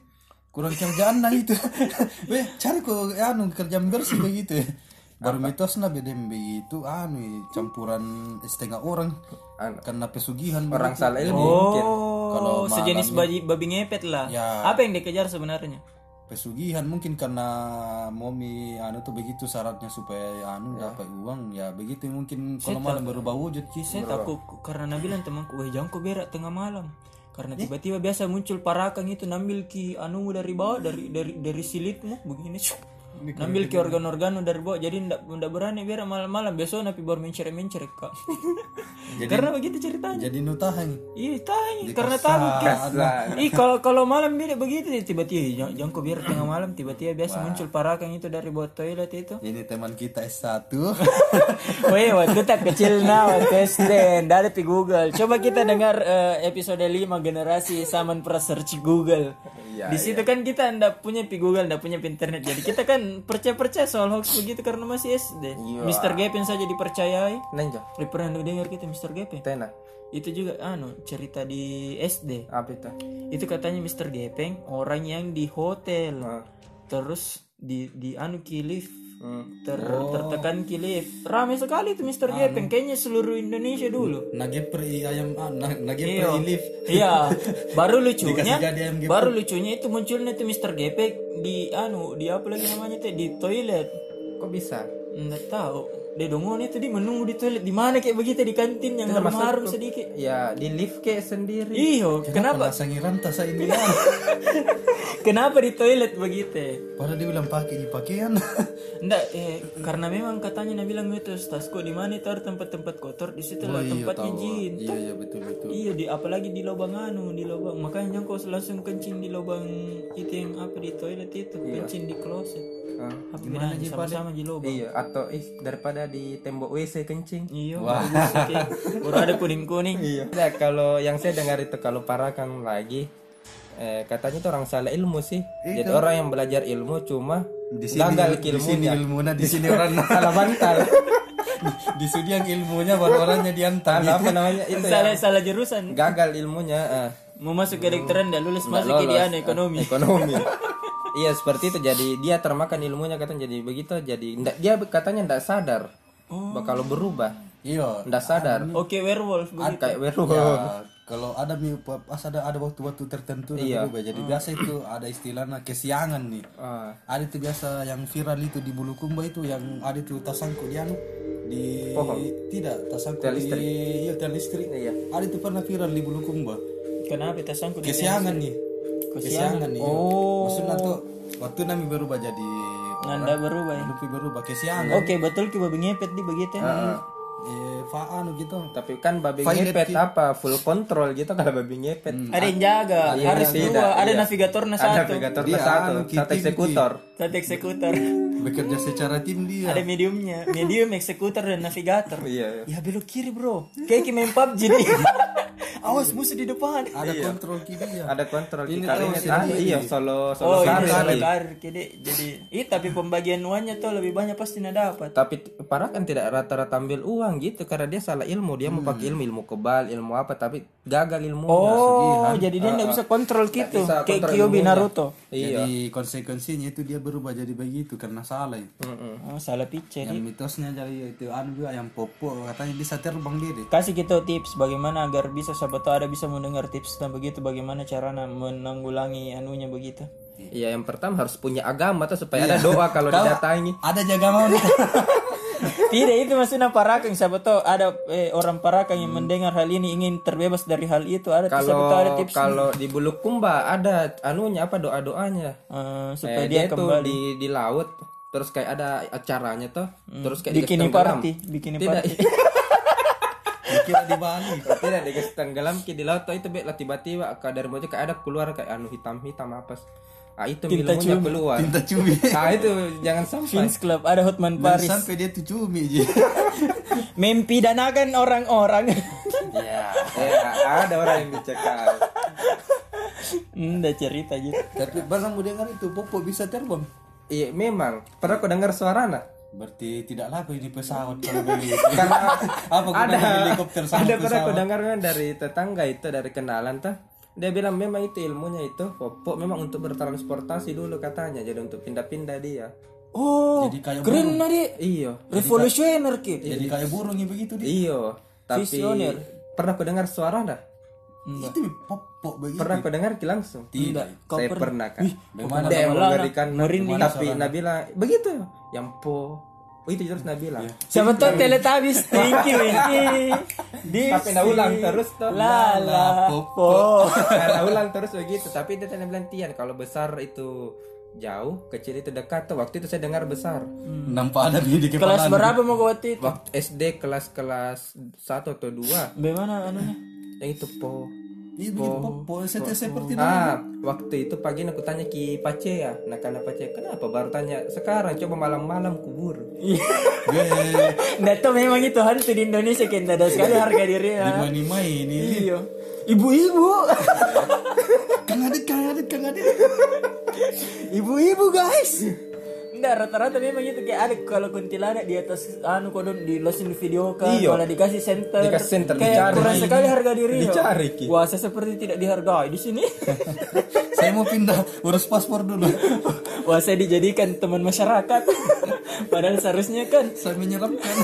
kurang 0.53 0.73
kerjaan 0.73 1.19
lah 1.19 1.33
itu 1.33 1.57
Weh, 2.31 2.45
cari 2.57 2.79
kok 2.79 3.17
anu 3.17 3.49
kerjaan 3.49 3.89
bersih 3.89 4.21
begitu 4.21 4.61
baru 5.17 5.39
mitosnya 5.39 5.87
bedem 5.87 6.27
begitu 6.27 6.83
anu 6.83 7.47
campuran 7.51 8.03
setengah 8.45 8.79
orang 8.79 9.17
Anu. 9.57 9.79
karena 9.81 10.07
pesugihan 10.07 10.67
orang 10.67 10.93
begitu. 10.93 11.03
salah 11.03 11.21
ilmu 11.21 11.41
mungkin 11.41 11.85
Kalau 12.33 12.53
Oh, 12.55 12.65
sejenis 12.65 13.13
malam 13.13 13.19
babi, 13.19 13.37
babi 13.45 13.65
ngepet 13.69 14.03
lah. 14.05 14.25
Ya. 14.27 14.65
Apa 14.65 14.81
yang 14.81 14.93
dikejar 14.93 15.29
sebenarnya? 15.29 15.81
pesugihan 16.25 16.89
mungkin 16.89 17.13
karena 17.13 17.45
momi 18.09 18.81
anu 18.81 19.01
tuh 19.01 19.13
begitu 19.13 19.45
syaratnya 19.45 19.93
supaya 19.93 20.49
anu 20.51 20.81
Ya. 20.81 20.89
dapat 20.89 21.05
uang 21.05 21.53
ya 21.53 21.69
begitu 21.71 22.09
mungkin 22.09 22.57
kalau 22.57 22.81
malam 22.81 23.05
berubah 23.05 23.37
wujud 23.37 23.69
Ci. 23.69 23.85
Saya 23.85 24.09
takut 24.09 24.41
karena 24.65 24.97
bilang 24.97 25.21
temanku, 25.21 25.55
wah 25.55 25.69
jangan 25.69 25.93
kau 25.93 26.01
berak 26.01 26.33
tengah 26.33 26.49
malam. 26.49 26.89
Karena 27.33 27.57
tiba-tiba 27.57 27.97
biasa 27.97 28.29
muncul 28.29 28.61
parakang 28.61 29.09
itu 29.09 29.25
nambil 29.25 29.65
ki 29.65 29.97
anu 29.97 30.29
dari 30.37 30.53
bawah 30.53 30.85
dari 30.85 31.09
dari 31.09 31.33
dari 31.41 31.65
silitmu 31.65 32.29
begini. 32.29 32.61
Cuk. 33.31 33.39
Nambil 33.39 33.65
ki 33.71 33.77
organ-organ 33.79 34.43
dari 34.43 34.59
bawah 34.59 34.79
jadi 34.83 34.97
ndak 34.99 35.21
ndak 35.31 35.51
berani 35.55 35.87
berak 35.87 36.07
malam-malam 36.11 36.59
besok 36.59 36.83
napi 36.83 37.01
baru 37.07 37.23
menceret-menceret 37.23 37.93
kak. 37.95 38.13
karena 39.31 39.49
begitu 39.53 39.77
ceritanya. 39.79 40.19
jadi 40.25 40.39
nutahan 40.41 40.89
Iya 41.13 41.37
tanya 41.45 41.85
karena 41.93 42.17
takut. 42.17 42.93
Ih 43.39 43.51
kalau 43.53 43.79
kalau 43.85 44.03
malam 44.09 44.35
beda 44.35 44.57
begitu 44.57 44.89
tiba-tiba 45.05 45.73
jangan, 45.77 45.91
kau 45.93 46.01
biar 46.01 46.25
tengah 46.25 46.47
malam 46.49 46.73
tiba-tiba 46.73 47.13
biasa 47.13 47.45
muncul 47.45 47.69
parakang 47.69 48.13
itu 48.17 48.27
dari 48.33 48.49
bawah 48.49 48.73
toilet 48.73 49.13
itu. 49.13 49.35
ini 49.45 49.63
teman 49.69 49.93
kita 49.93 50.25
S1 50.25 50.73
Weh, 51.93 52.11
waktu 52.15 52.41
tak 52.47 52.65
kecil 52.65 53.05
nah 53.05 53.29
waktu 53.29 53.69
SD, 53.69 53.93
dari 54.25 54.49
di 54.53 54.63
Google. 54.65 55.13
Coba 55.13 55.37
kita 55.43 55.67
dengar 55.67 56.01
eh, 56.01 56.49
episode 56.49 56.81
5 56.81 56.89
generasi 57.21 57.85
Saman 57.85 58.25
pra 58.25 58.41
search 58.41 58.81
Google. 58.81 59.35
di 59.83 59.99
situ 59.99 60.23
kan 60.23 60.47
kita 60.47 60.71
ndak 60.79 61.03
punya 61.03 61.27
pi 61.27 61.43
Google, 61.43 61.67
ndak 61.67 61.83
punya 61.83 61.99
pi 61.99 62.07
internet. 62.07 62.47
Jadi 62.47 62.61
kita 62.63 62.87
kan 62.87 63.12
percaya-percaya 63.21 63.85
soal 63.85 64.09
hoax 64.09 64.41
begitu 64.41 64.65
karena 64.65 64.89
masih 64.89 65.21
SD. 65.21 65.61
Mr. 65.85 66.17
Gepeng 66.17 66.49
saja 66.49 66.65
dipercayai. 66.65 67.37
Nenjo 67.53 67.85
Lu 68.01 68.09
pernah 68.09 68.41
dengar 68.41 68.73
kita 68.73 68.89
Mr. 68.89 69.13
Gepeng? 69.13 69.45
tena 69.45 69.69
Itu 70.09 70.33
juga 70.33 70.57
anu 70.65 70.97
cerita 71.05 71.45
di 71.45 71.97
SD. 72.01 72.49
apa 72.49 72.73
itu 72.73 72.89
Itu 73.29 73.45
katanya 73.45 73.85
Mr. 73.85 74.09
Gepeng 74.09 74.65
orang 74.73 75.05
yang 75.05 75.37
di 75.37 75.45
hotel. 75.53 76.25
Ah. 76.25 76.45
Terus 76.89 77.45
di 77.53 77.93
di 77.93 78.17
anu 78.17 78.41
ki 78.41 78.65
lift 78.65 79.02
Hmm. 79.23 79.63
ter 79.63 79.79
tertekan 79.79 80.67
ki 80.67 80.77
lift. 80.77 81.23
Ramai 81.23 81.55
sekali 81.55 81.95
itu 81.95 82.03
Mr. 82.03 82.35
Gepeng 82.35 82.67
kayaknya 82.67 82.99
seluruh 82.99 83.39
Indonesia 83.39 83.87
dulu. 83.87 84.35
nagepri 84.35 85.07
ayam 85.07 85.39
ah, 85.39 85.47
na- 85.47 85.71
Iya. 85.71 85.79
nagepri 85.81 86.43
lift 86.43 86.67
Iya, 86.91 87.31
baru 87.79 88.03
lucunya, 88.03 88.59
baru 89.07 89.31
lucunya 89.31 89.79
itu 89.79 89.87
munculnya 89.87 90.35
tuh 90.35 90.43
Mr. 90.43 90.75
Gepeng 90.75 91.15
di 91.39 91.71
anu, 91.71 92.19
di 92.19 92.27
apa 92.27 92.51
lagi 92.51 92.67
namanya 92.67 92.99
tuh 92.99 93.15
di 93.15 93.39
toilet. 93.39 93.87
kok 94.37 94.51
bisa 94.51 94.83
Nggak 95.15 95.45
tahu. 95.47 96.02
Dia 96.13 96.29
dongon 96.29 96.61
itu 96.61 96.77
di 96.77 96.93
menunggu 96.93 97.25
di 97.25 97.35
toilet 97.41 97.65
di 97.65 97.73
mana 97.73 97.97
kayak 97.97 98.17
begitu 98.21 98.45
di 98.45 98.53
kantin 98.53 99.01
yang 99.01 99.09
harum-harum 99.09 99.65
sedikit. 99.65 100.13
ya 100.13 100.53
di 100.53 100.69
lift 100.69 101.01
kayak 101.01 101.25
sendiri 101.25 101.73
Iyo, 101.73 102.21
kenapa? 102.21 102.69
sangiran 102.69 103.17
tas 103.17 103.41
ini 103.41 103.73
Kenapa 105.23 105.63
di 105.63 105.73
toilet 105.73 106.19
begitu? 106.19 106.93
padahal 106.99 107.17
dia 107.17 107.29
bilang 107.31 107.47
pakai 107.49 107.77
di 107.79 107.87
pakaian 107.89 108.35
Enggak, 109.03 109.25
eh, 109.35 109.59
karena 109.81 110.07
memang 110.11 110.39
katanya 110.39 110.83
Nabi 110.83 110.93
bilang 110.93 111.09
itu 111.15 111.33
tasku 111.35 111.81
di 111.81 111.95
mana 111.95 112.19
itu 112.21 112.29
ada 112.29 112.43
tempat-tempat 112.45 113.01
kotor 113.01 113.33
di 113.33 113.41
situ 113.41 113.65
lah 113.67 113.81
tempat 113.81 114.19
izin. 114.29 114.73
iya 114.79 114.95
iya 115.09 115.13
betul 115.17 115.41
betul 115.43 115.69
Iya 115.73 115.93
di 115.97 116.05
apalagi 116.07 116.53
di 116.53 116.61
lubang 116.61 116.93
anu 116.93 117.33
di 117.33 117.47
lubang 117.49 117.81
makanya 117.81 118.21
kau 118.23 118.37
langsung 118.37 118.85
kencing 118.85 119.19
di 119.19 119.33
lubang 119.33 119.65
itu 120.13 120.33
yang 120.35 120.61
apa 120.61 120.77
di 120.77 120.91
toilet 120.95 121.33
itu 121.33 121.57
kencing 121.57 122.05
di 122.05 122.15
kloset. 122.21 122.61
Apa 123.01 123.37
gimana 123.41 123.73
sama-sama 123.81 124.31
di 124.31 124.43
lubang. 124.45 124.69
iya 124.69 124.93
atau 124.93 125.29
ih 125.33 125.63
daripada 125.65 126.05
di 126.05 126.39
tembok 126.41 126.71
WC 126.75 127.09
kencing. 127.09 127.49
Iya, 127.49 127.79
oke. 127.81 128.57
Baru 129.03 129.17
ada 129.17 129.35
kuning-kuning. 129.39 129.99
iya. 130.13 130.25
Nah, 130.31 130.49
kalau 130.57 131.01
yang 131.01 131.17
saya 131.17 131.37
dengar 131.37 131.59
itu 131.59 131.77
kalau 131.81 132.05
parakan 132.05 132.63
lagi 132.67 133.09
eh, 133.81 134.05
katanya 134.05 134.39
itu 134.39 134.49
orang 134.49 134.67
salah 134.69 134.93
ilmu 134.93 135.19
sih. 135.25 135.41
Jadi 135.65 135.91
orang 135.91 136.15
yang 136.25 136.29
belajar 136.29 136.63
ilmu 136.63 137.03
cuma 137.09 137.47
di 137.73 137.89
sini 137.89 138.05
gagal 138.05 138.31
di 138.37 138.61
sini 138.61 138.87
ilmunya 138.87 138.93
ilmunya 139.01 139.33
di 139.33 139.47
sini 139.49 139.67
orang 139.73 139.91
salah 140.13 140.33
bantal. 140.33 140.77
Di 141.95 142.11
sini 142.11 142.35
yang 142.35 142.43
ilmunya 142.43 142.99
baru 142.99 143.23
orangnya 143.23 143.55
diantar. 143.55 144.03
Apa 144.03 144.35
namanya? 144.35 144.67
Itu 144.67 144.83
ya. 144.83 144.99
Salah 144.99 145.15
salah 145.15 145.41
jurusan. 145.47 145.95
gagal 145.95 146.35
ilmunya 146.35 146.81
ah. 146.91 147.09
Mau 147.43 147.53
masuk 147.53 147.77
ke 147.77 147.91
kedokteran 147.91 148.31
dan 148.31 148.41
lulus 148.41 148.65
masuk 148.65 148.95
ke 148.97 149.05
dia 149.05 149.27
ekonomi. 149.29 149.83
ekonomi 149.83 150.33
iya 151.13 151.31
seperti 151.35 151.69
itu 151.69 151.79
jadi 151.79 152.17
dia 152.17 152.39
termakan 152.39 152.81
ilmunya 152.81 153.19
katanya 153.19 153.45
jadi 153.45 153.61
begitu 153.61 154.01
jadi 154.01 154.29
ndak- 154.39 154.59
dia 154.59 154.73
katanya 154.81 155.29
ndak 155.29 155.43
sadar 155.43 155.93
kalau 156.63 156.81
berubah 156.83 157.37
iya 157.61 158.01
ndak 158.09 158.25
sadar 158.25 158.65
Oke, 158.73 159.05
werewolf 159.05 159.53
begitu. 159.53 159.77
kayak 159.77 159.99
werewolf 160.01 160.33
Ya, 160.33 160.89
kalau 161.05 161.37
ada 161.37 161.59
pas 161.85 162.23
ada 162.25 162.47
ada 162.47 162.57
waktu-waktu 162.57 163.05
tertentu 163.05 163.53
Iya. 163.53 163.85
yang 163.85 163.91
berubah. 163.91 164.01
Jadi 164.07 164.21
biasa 164.23 164.49
itu 164.55 164.75
ada 164.81 165.05
istilahnya 165.05 165.61
kesiangan 165.61 166.23
nih. 166.25 166.45
Ah, 166.57 166.95
Ada 167.05 167.27
itu 167.27 167.37
biasa 167.37 167.85
yang 167.85 168.07
viral 168.07 168.41
itu 168.41 168.63
di 168.63 168.73
Bulukumba 168.73 169.21
itu 169.21 169.45
yang 169.45 169.61
ada 169.83 169.99
itu 169.99 170.23
tasangku 170.23 170.65
di 170.65 170.79
anu 170.79 170.95
di 171.53 171.93
tidak 172.49 172.89
tasangku 172.89 173.21
Tiang 173.21 173.37
di 173.37 173.69
iya 174.09 174.15
listrik. 174.31 174.73
Iya. 174.73 174.93
Ada 175.13 175.25
itu 175.27 175.37
pernah 175.37 175.61
viral 175.61 175.91
di 175.91 176.01
Bulukumba. 176.01 176.55
Kenapa 177.13 177.37
kita 177.45 177.53
sangkut 177.53 177.85
Kesiangan 177.85 178.35
nih. 178.41 178.55
Kesiangan 179.13 179.69
nih. 179.69 179.83
Oh. 179.85 180.49
Maksudnya 180.49 180.77
tuh 180.81 180.97
waktu 181.37 181.61
nami 181.69 181.85
berubah 181.87 182.17
jadi 182.17 182.49
Nanda 183.03 183.35
berubah 183.35 183.75
ya. 183.75 183.85
Lupi 183.85 184.07
berubah 184.07 184.43
kesiangan. 184.47 184.95
Oke, 184.95 185.19
betul 185.19 185.51
ki 185.51 185.59
babi 185.59 185.79
ngepet 185.83 186.11
di 186.15 186.23
begitu. 186.23 186.57
Eh, 187.43 187.83
fa 187.91 188.23
anu 188.23 188.39
gitu. 188.39 188.55
tapi 188.71 189.03
kan 189.03 189.19
babi 189.19 189.43
Violet 189.43 189.75
ngepet 189.75 189.91
apa 189.99 190.31
full 190.39 190.63
control 190.63 191.11
gitu 191.11 191.35
kalau 191.35 191.51
babi 191.51 191.75
ngepet 191.83 192.31
Ada 192.31 192.45
yang 192.47 192.59
jaga, 192.63 193.19
harus 193.19 193.51
tidak, 193.51 193.83
dua, 193.83 193.99
ada 193.99 194.13
iya. 194.15 194.23
ada 194.23 194.79
satu. 194.79 195.11
navigator 195.11 195.43
Dia 195.43 195.59
satu 195.59 195.91
anu, 195.91 196.01
satu 196.07 196.33
eksekutor 196.39 196.91
Satu 197.19 197.35
eksekutor. 197.35 197.93
Bekerja 198.47 198.77
secara 198.79 199.17
tim 199.27 199.51
dia. 199.51 199.75
ada 199.75 199.83
mediumnya, 199.83 200.47
medium, 200.55 200.95
eksekutor 200.95 201.43
dan 201.43 201.67
navigator. 201.67 202.23
iya 202.23 202.63
Ya 202.71 202.79
belok 202.79 203.11
kiri 203.11 203.35
bro, 203.35 203.75
kayak 203.91 204.07
main 204.15 204.31
PUBG 204.31 204.61
nih. 204.71 204.87
Awas 205.83 206.09
musuh 206.11 206.33
di 206.33 206.45
depan. 206.45 206.87
Ada 206.87 207.13
kontrol 207.21 207.59
kiri 207.61 207.85
dia. 207.85 208.05
ada 208.05 208.25
kontrol 208.25 208.65
sendiri. 208.65 208.87
ah, 209.29 209.45
iya 209.49 209.79
solo 209.83 210.31
Oh 210.31 210.33
solo 210.33 210.63
karir 210.63 210.87
salah 210.87 211.05
lagi. 211.09 211.21
karir 211.21 211.51
kede. 211.59 211.85
Jadi, 211.99 212.27
ih 212.49 212.65
tapi 212.65 212.89
pembagian 212.89 213.41
uangnya 213.41 213.77
tuh 213.77 213.91
lebih 213.93 214.11
banyak 214.11 214.33
pasti 214.33 214.59
nggak 214.59 214.77
dapat. 214.77 215.09
tapi 215.13 215.35
t- 215.39 215.51
para 215.63 215.89
kan 215.89 216.03
tidak 216.03 216.29
rata-rata 216.29 216.73
ambil 216.73 217.03
uang 217.03 217.35
gitu 217.39 217.63
karena 217.65 217.87
dia 217.87 217.99
salah 217.99 218.23
ilmu 218.25 218.55
dia 218.55 218.69
mau 218.69 218.81
pakai 218.81 219.11
ilmu 219.11 219.23
ilmu 219.23 219.43
kebal 219.45 219.89
ilmu 219.89 220.13
apa 220.15 220.33
tapi 220.35 220.63
gagal 220.81 221.19
ilmu 221.21 221.45
Oh, 221.45 222.33
jadi 222.35 222.57
dia 222.57 222.71
nggak 222.73 222.89
bisa 222.89 223.05
kontrol 223.05 223.47
gitu, 223.49 223.83
bisa 223.83 224.03
kayak 224.03 224.23
kontrol 224.23 224.31
Kyobi 224.33 224.59
ilmunya. 224.59 224.71
Naruto. 224.73 225.07
iya 225.29 225.61
Jadi 225.61 225.73
konsekuensinya 225.89 226.69
itu 226.69 226.81
dia 226.81 226.99
berubah 226.99 227.33
jadi 227.33 227.51
begitu 227.51 227.95
karena 227.95 228.23
salah. 228.23 228.57
ya. 228.57 228.69
Oh, 229.25 229.37
salah 229.37 229.67
picture. 229.67 230.03
Yang 230.03 230.23
mitosnya 230.23 230.71
jadi 230.71 231.13
itu 231.13 231.27
anu 231.29 231.55
juga 231.55 231.71
yang 231.71 231.89
popo 231.89 232.31
katanya 232.45 232.75
bisa 232.75 232.97
terbang 232.97 233.37
dia 233.37 233.51
deh. 233.53 233.67
Kasih 233.67 233.93
kita 233.93 234.23
tips 234.23 234.55
bagaimana 234.55 235.03
agar 235.03 235.29
bisa 235.29 235.51
sahabat 235.73 235.89
tahu 235.89 235.95
ada 235.97 236.09
bisa 236.13 236.29
mendengar 236.29 236.69
tips 236.69 237.01
dan 237.01 237.09
begitu 237.09 237.41
bagaimana 237.41 237.89
caranya 237.89 238.29
menanggulangi 238.29 239.33
anunya 239.33 239.73
begitu. 239.73 240.05
iya 240.53 240.69
yang 240.69 240.85
pertama 240.85 241.17
harus 241.17 241.41
punya 241.41 241.65
agama 241.65 242.05
tuh 242.05 242.21
supaya 242.21 242.45
ada 242.45 242.61
doa 242.61 242.93
kalau 242.93 243.09
didatangi. 243.09 243.73
Ada 243.81 244.01
jaga 244.05 244.29
mau. 244.29 244.47
Tidak 245.63 246.17
itu 246.19 246.33
maksudnya 246.35 246.75
parakang 246.75 247.15
sahabat 247.15 247.41
tahu 247.41 247.63
ada 247.63 247.95
eh, 248.11 248.35
orang 248.35 248.59
parakang 248.59 248.99
yang 248.99 249.15
mendengar 249.15 249.55
hal 249.55 249.69
ini 249.71 249.95
ingin 249.95 250.21
terbebas 250.21 250.67
dari 250.67 250.85
hal 250.85 251.07
itu. 251.07 251.31
Ada 251.31 251.49
tahu 251.49 251.63
ada 251.63 251.73
kalau 251.79 252.19
tips 252.19 252.35
kalau 252.35 252.69
di 252.75 252.87
Bulukumba 252.91 253.65
ada 253.65 254.13
anunya 254.21 254.67
apa 254.67 254.77
doa 254.77 255.01
doanya 255.01 255.57
Eh, 255.71 256.11
supaya 256.19 256.45
Eh, 256.45 256.49
dia, 256.51 256.67
dia 256.67 256.73
kembali. 256.73 257.05
di 257.07 257.17
di 257.39 257.49
laut 257.49 257.89
terus 258.33 258.49
kayak 258.49 258.69
ada 258.75 258.89
acaranya 259.13 259.69
tuh 259.69 259.87
terus 260.25 260.41
kayak 260.41 260.65
tenggelam. 260.89 261.21
party, 261.21 261.31
tidak. 261.79 262.03
party. 262.03 262.17
Dikira 263.83 264.03
di 264.05 264.17
Bali. 264.17 264.51
tidak 264.79 265.01
dikasih 265.03 265.33
tenggelam 265.35 265.77
ki 265.79 265.93
di 265.93 266.03
laut 266.03 266.23
itu 266.25 266.47
be 266.47 266.63
lah 266.63 266.73
tiba-tiba 266.73 267.35
ke 267.35 267.49
dari 267.51 267.67
mojo 267.67 267.85
kayak 267.85 268.05
ada 268.05 268.15
keluar 268.17 268.51
kayak 268.51 268.71
anu 268.71 268.87
hitam 268.87 269.19
hitam 269.21 269.51
apa 269.51 269.75
ah 270.33 270.47
itu 270.47 270.65
Tinta 270.65 270.95
cumi. 270.95 271.21
keluar 271.21 271.59
Tinta 271.59 271.81
cumi. 271.83 272.15
ah 272.33 272.49
itu 272.49 272.71
jangan 273.01 273.25
sampai 273.25 273.51
Fins 273.51 273.77
Club 273.77 274.01
ada 274.03 274.23
Hotman 274.23 274.57
Dan 274.57 274.65
Paris 274.65 274.89
sampai 274.89 275.15
dia 275.15 275.29
tuh 275.29 275.43
cumi 275.43 275.85
aja. 275.85 276.03
mempidanakan 277.23 278.15
orang-orang 278.15 278.97
ya 279.53 279.93
ada 280.65 280.95
orang 280.95 281.17
yang 281.21 281.31
dicekal 281.35 282.01
hmm, 283.53 283.81
udah 283.81 283.95
cerita 283.95 284.35
gitu 284.37 284.57
Tapi 284.73 285.05
barang 285.05 285.33
mau 285.33 285.43
dengar 285.43 285.67
itu 285.69 285.87
popo 285.91 286.21
bisa 286.21 286.47
terbang. 286.47 286.81
iya 287.29 287.49
memang 287.51 288.01
pernah 288.17 288.37
kau 288.39 288.49
dengar 288.49 288.73
suara 288.73 289.05
nak 289.05 289.25
Berarti 289.53 290.09
tidak 290.09 290.33
laku 290.33 290.57
ini 290.57 290.73
pesawat 290.73 291.21
kalau 291.25 291.45
begitu. 291.45 291.77
karena 291.93 292.19
Apa 292.73 292.89
ada 292.89 293.13
ada 293.13 293.17
helikopter 293.21 293.85
sama 293.85 294.01
ada 294.09 294.15
pernah 294.17 294.53
dengar 294.57 294.81
kan 294.81 294.99
dari 294.99 295.29
tetangga 295.37 295.85
itu 295.85 296.07
dari 296.09 296.31
kenalan 296.33 296.81
tuh 296.81 296.95
dia 297.33 297.49
bilang 297.49 297.77
memang 297.77 298.05
itu 298.05 298.21
ilmunya 298.21 298.65
itu 298.65 298.93
popok 298.97 299.37
memang 299.41 299.69
untuk 299.69 299.81
bertransportasi 299.85 300.77
dulu 300.77 301.01
katanya 301.01 301.41
jadi 301.41 301.61
untuk 301.61 301.81
pindah-pindah 301.81 302.39
dia 302.41 302.69
Oh, 303.13 303.69
Jadi 303.69 303.85
kayak 303.85 304.03
keren 304.09 304.41
nah 304.41 304.49
di. 304.49 304.73
Iya. 304.81 305.13
Revolusioner 305.29 306.25
ki. 306.25 306.41
Jadi 306.41 306.65
kayak 306.65 306.89
burung 306.89 307.13
begitu 307.29 307.61
di. 307.61 307.85
Iya. 307.85 308.17
Tapi 308.49 308.65
Visioner. 308.65 309.21
pernah 309.53 309.77
ku 309.77 309.85
dengar 309.85 310.09
suara 310.09 310.41
dah? 310.41 310.57
Itu 311.23 311.59
popok 311.87 312.35
begitu. 312.43 312.59
Pernah 312.59 312.77
ku 312.83 312.89
dengar 312.91 313.13
ki 313.15 313.27
langsung? 313.31 313.63
Tidak. 313.71 314.27
Saya 314.27 314.49
pernah 314.51 314.89
kan. 314.91 315.07
Bagaimana 315.35 315.67
Dia 315.71 315.87
merinding. 316.51 316.99
tapi 316.99 317.27
Nabila 317.39 317.87
begitu 317.95 318.43
yang 318.75 318.99
po. 318.99 319.39
Oh 319.83 319.91
itu 319.91 320.07
terus 320.07 320.23
Nabila. 320.23 320.63
Siapa 320.87 321.19
tahu 321.19 321.35
Teletubbies 321.35 322.07
Tinky 322.07 322.53
Winky. 322.55 323.07
Tapi 324.15 324.29
nak 324.31 324.45
ulang 324.47 324.73
terus 324.79 325.11
tuh. 325.19 325.31
Lala. 325.35 326.31
Po. 326.31 327.07
Nah, 327.11 327.63
ulang 327.71 327.91
terus 327.91 328.15
begitu. 328.15 328.47
Tapi 328.55 328.79
dia 328.79 328.87
tanya 328.87 329.11
bilang 329.11 329.27
Tian 329.27 329.51
kalau 329.59 329.75
besar 329.75 330.15
itu 330.23 330.79
jauh, 331.19 331.67
kecil 331.67 331.99
itu 331.99 332.15
dekat 332.15 332.47
tuh. 332.47 332.63
Waktu 332.63 332.79
itu 332.79 332.87
saya 332.87 333.03
dengar 333.03 333.27
besar. 333.27 333.67
Nampak 334.07 334.55
ada 334.55 334.59
di 334.63 334.87
kepala. 334.87 335.19
Kelas 335.19 335.27
berapa 335.27 335.61
mau 335.67 335.75
waktu 335.83 336.15
itu? 336.15 336.23
Waktu 336.23 336.49
SD 336.55 337.03
kelas-kelas 337.03 337.99
1 338.23 338.55
atau 338.55 338.71
2 338.71 339.19
Bagaimana 339.19 339.67
anunya? 339.67 340.12
Yang 340.43 340.59
itu 340.59 340.67
po. 340.83 341.07
Itu 341.55 341.71
begitu 341.77 341.99
popok. 342.03 342.49
Seperti 342.51 342.75
seperti 342.75 343.13
Ah, 343.15 343.63
waktu 343.85 344.27
itu 344.27 344.35
pagi 344.43 344.67
aku 344.67 344.83
tanya 344.83 345.07
Ki 345.07 345.39
Pace 345.39 345.87
ya. 345.87 345.93
Nah, 346.11 346.19
karena 346.19 346.43
Pace, 346.43 346.75
kenapa 346.75 347.07
baru 347.07 347.29
tanya 347.31 347.63
sekarang 347.71 348.19
coba 348.19 348.35
malam-malam 348.51 348.99
kubur. 348.99 349.39
Nah, 351.23 351.35
itu 351.35 351.49
memang 351.51 351.83
itu 351.83 351.99
hantu 351.99 352.31
di 352.31 352.47
Indonesia 352.47 352.87
kan 352.87 353.11
ada 353.11 353.27
sekali 353.27 353.59
harga 353.59 353.83
diri 353.83 354.11
ya. 354.23 354.39
main 354.39 354.87
ini. 354.87 355.51
Iya. 355.51 355.59
Ibu-ibu. 356.15 356.71
Kang 358.31 358.47
Adit, 358.47 358.63
Kang 358.63 358.87
Adit, 358.95 359.07
Kang 359.11 359.27
Adit. 359.27 359.43
Ibu-ibu 360.95 361.47
guys. 361.51 362.07
Enggak 362.83 362.99
rata-rata 362.99 363.39
memang 363.39 363.63
itu 363.63 363.79
kayak 363.81 364.01
ada 364.03 364.15
kalau 364.27 364.51
kuntilanak 364.51 365.07
di 365.07 365.15
atas 365.15 365.55
anu 365.63 365.95
kodon 365.95 366.27
di 366.27 366.43
losin 366.43 366.75
video 366.75 367.15
kan 367.15 367.31
Iya. 367.33 367.55
kalau 367.55 367.63
dikasih 367.63 368.03
center 368.03 368.43
Dikasih 368.43 368.67
center, 368.69 368.95
kayak 368.99 369.15
dicari. 369.15 369.35
kurang 369.39 369.55
sekali 369.55 369.87
harga 369.87 370.11
diri. 370.13 370.37
Dicari, 370.43 370.89
Ki. 370.91 371.05
wah 371.07 371.23
saya 371.23 371.47
seperti 371.47 371.79
tidak 371.79 371.97
dihargai 371.97 372.51
di 372.51 372.59
sini 372.59 372.83
Saya 373.95 374.11
mau 374.11 374.27
pindah 374.27 374.83
urus 374.83 375.07
paspor 375.07 375.47
dulu. 375.47 375.71
wah 376.51 376.59
saya 376.59 376.75
dijadikan 376.75 377.39
teman 377.39 377.63
masyarakat 377.63 378.23
padahal 379.15 379.39
seharusnya 379.39 379.87
kan 379.87 380.11
Saya 380.13 380.35
menyeramkan. 380.35 380.95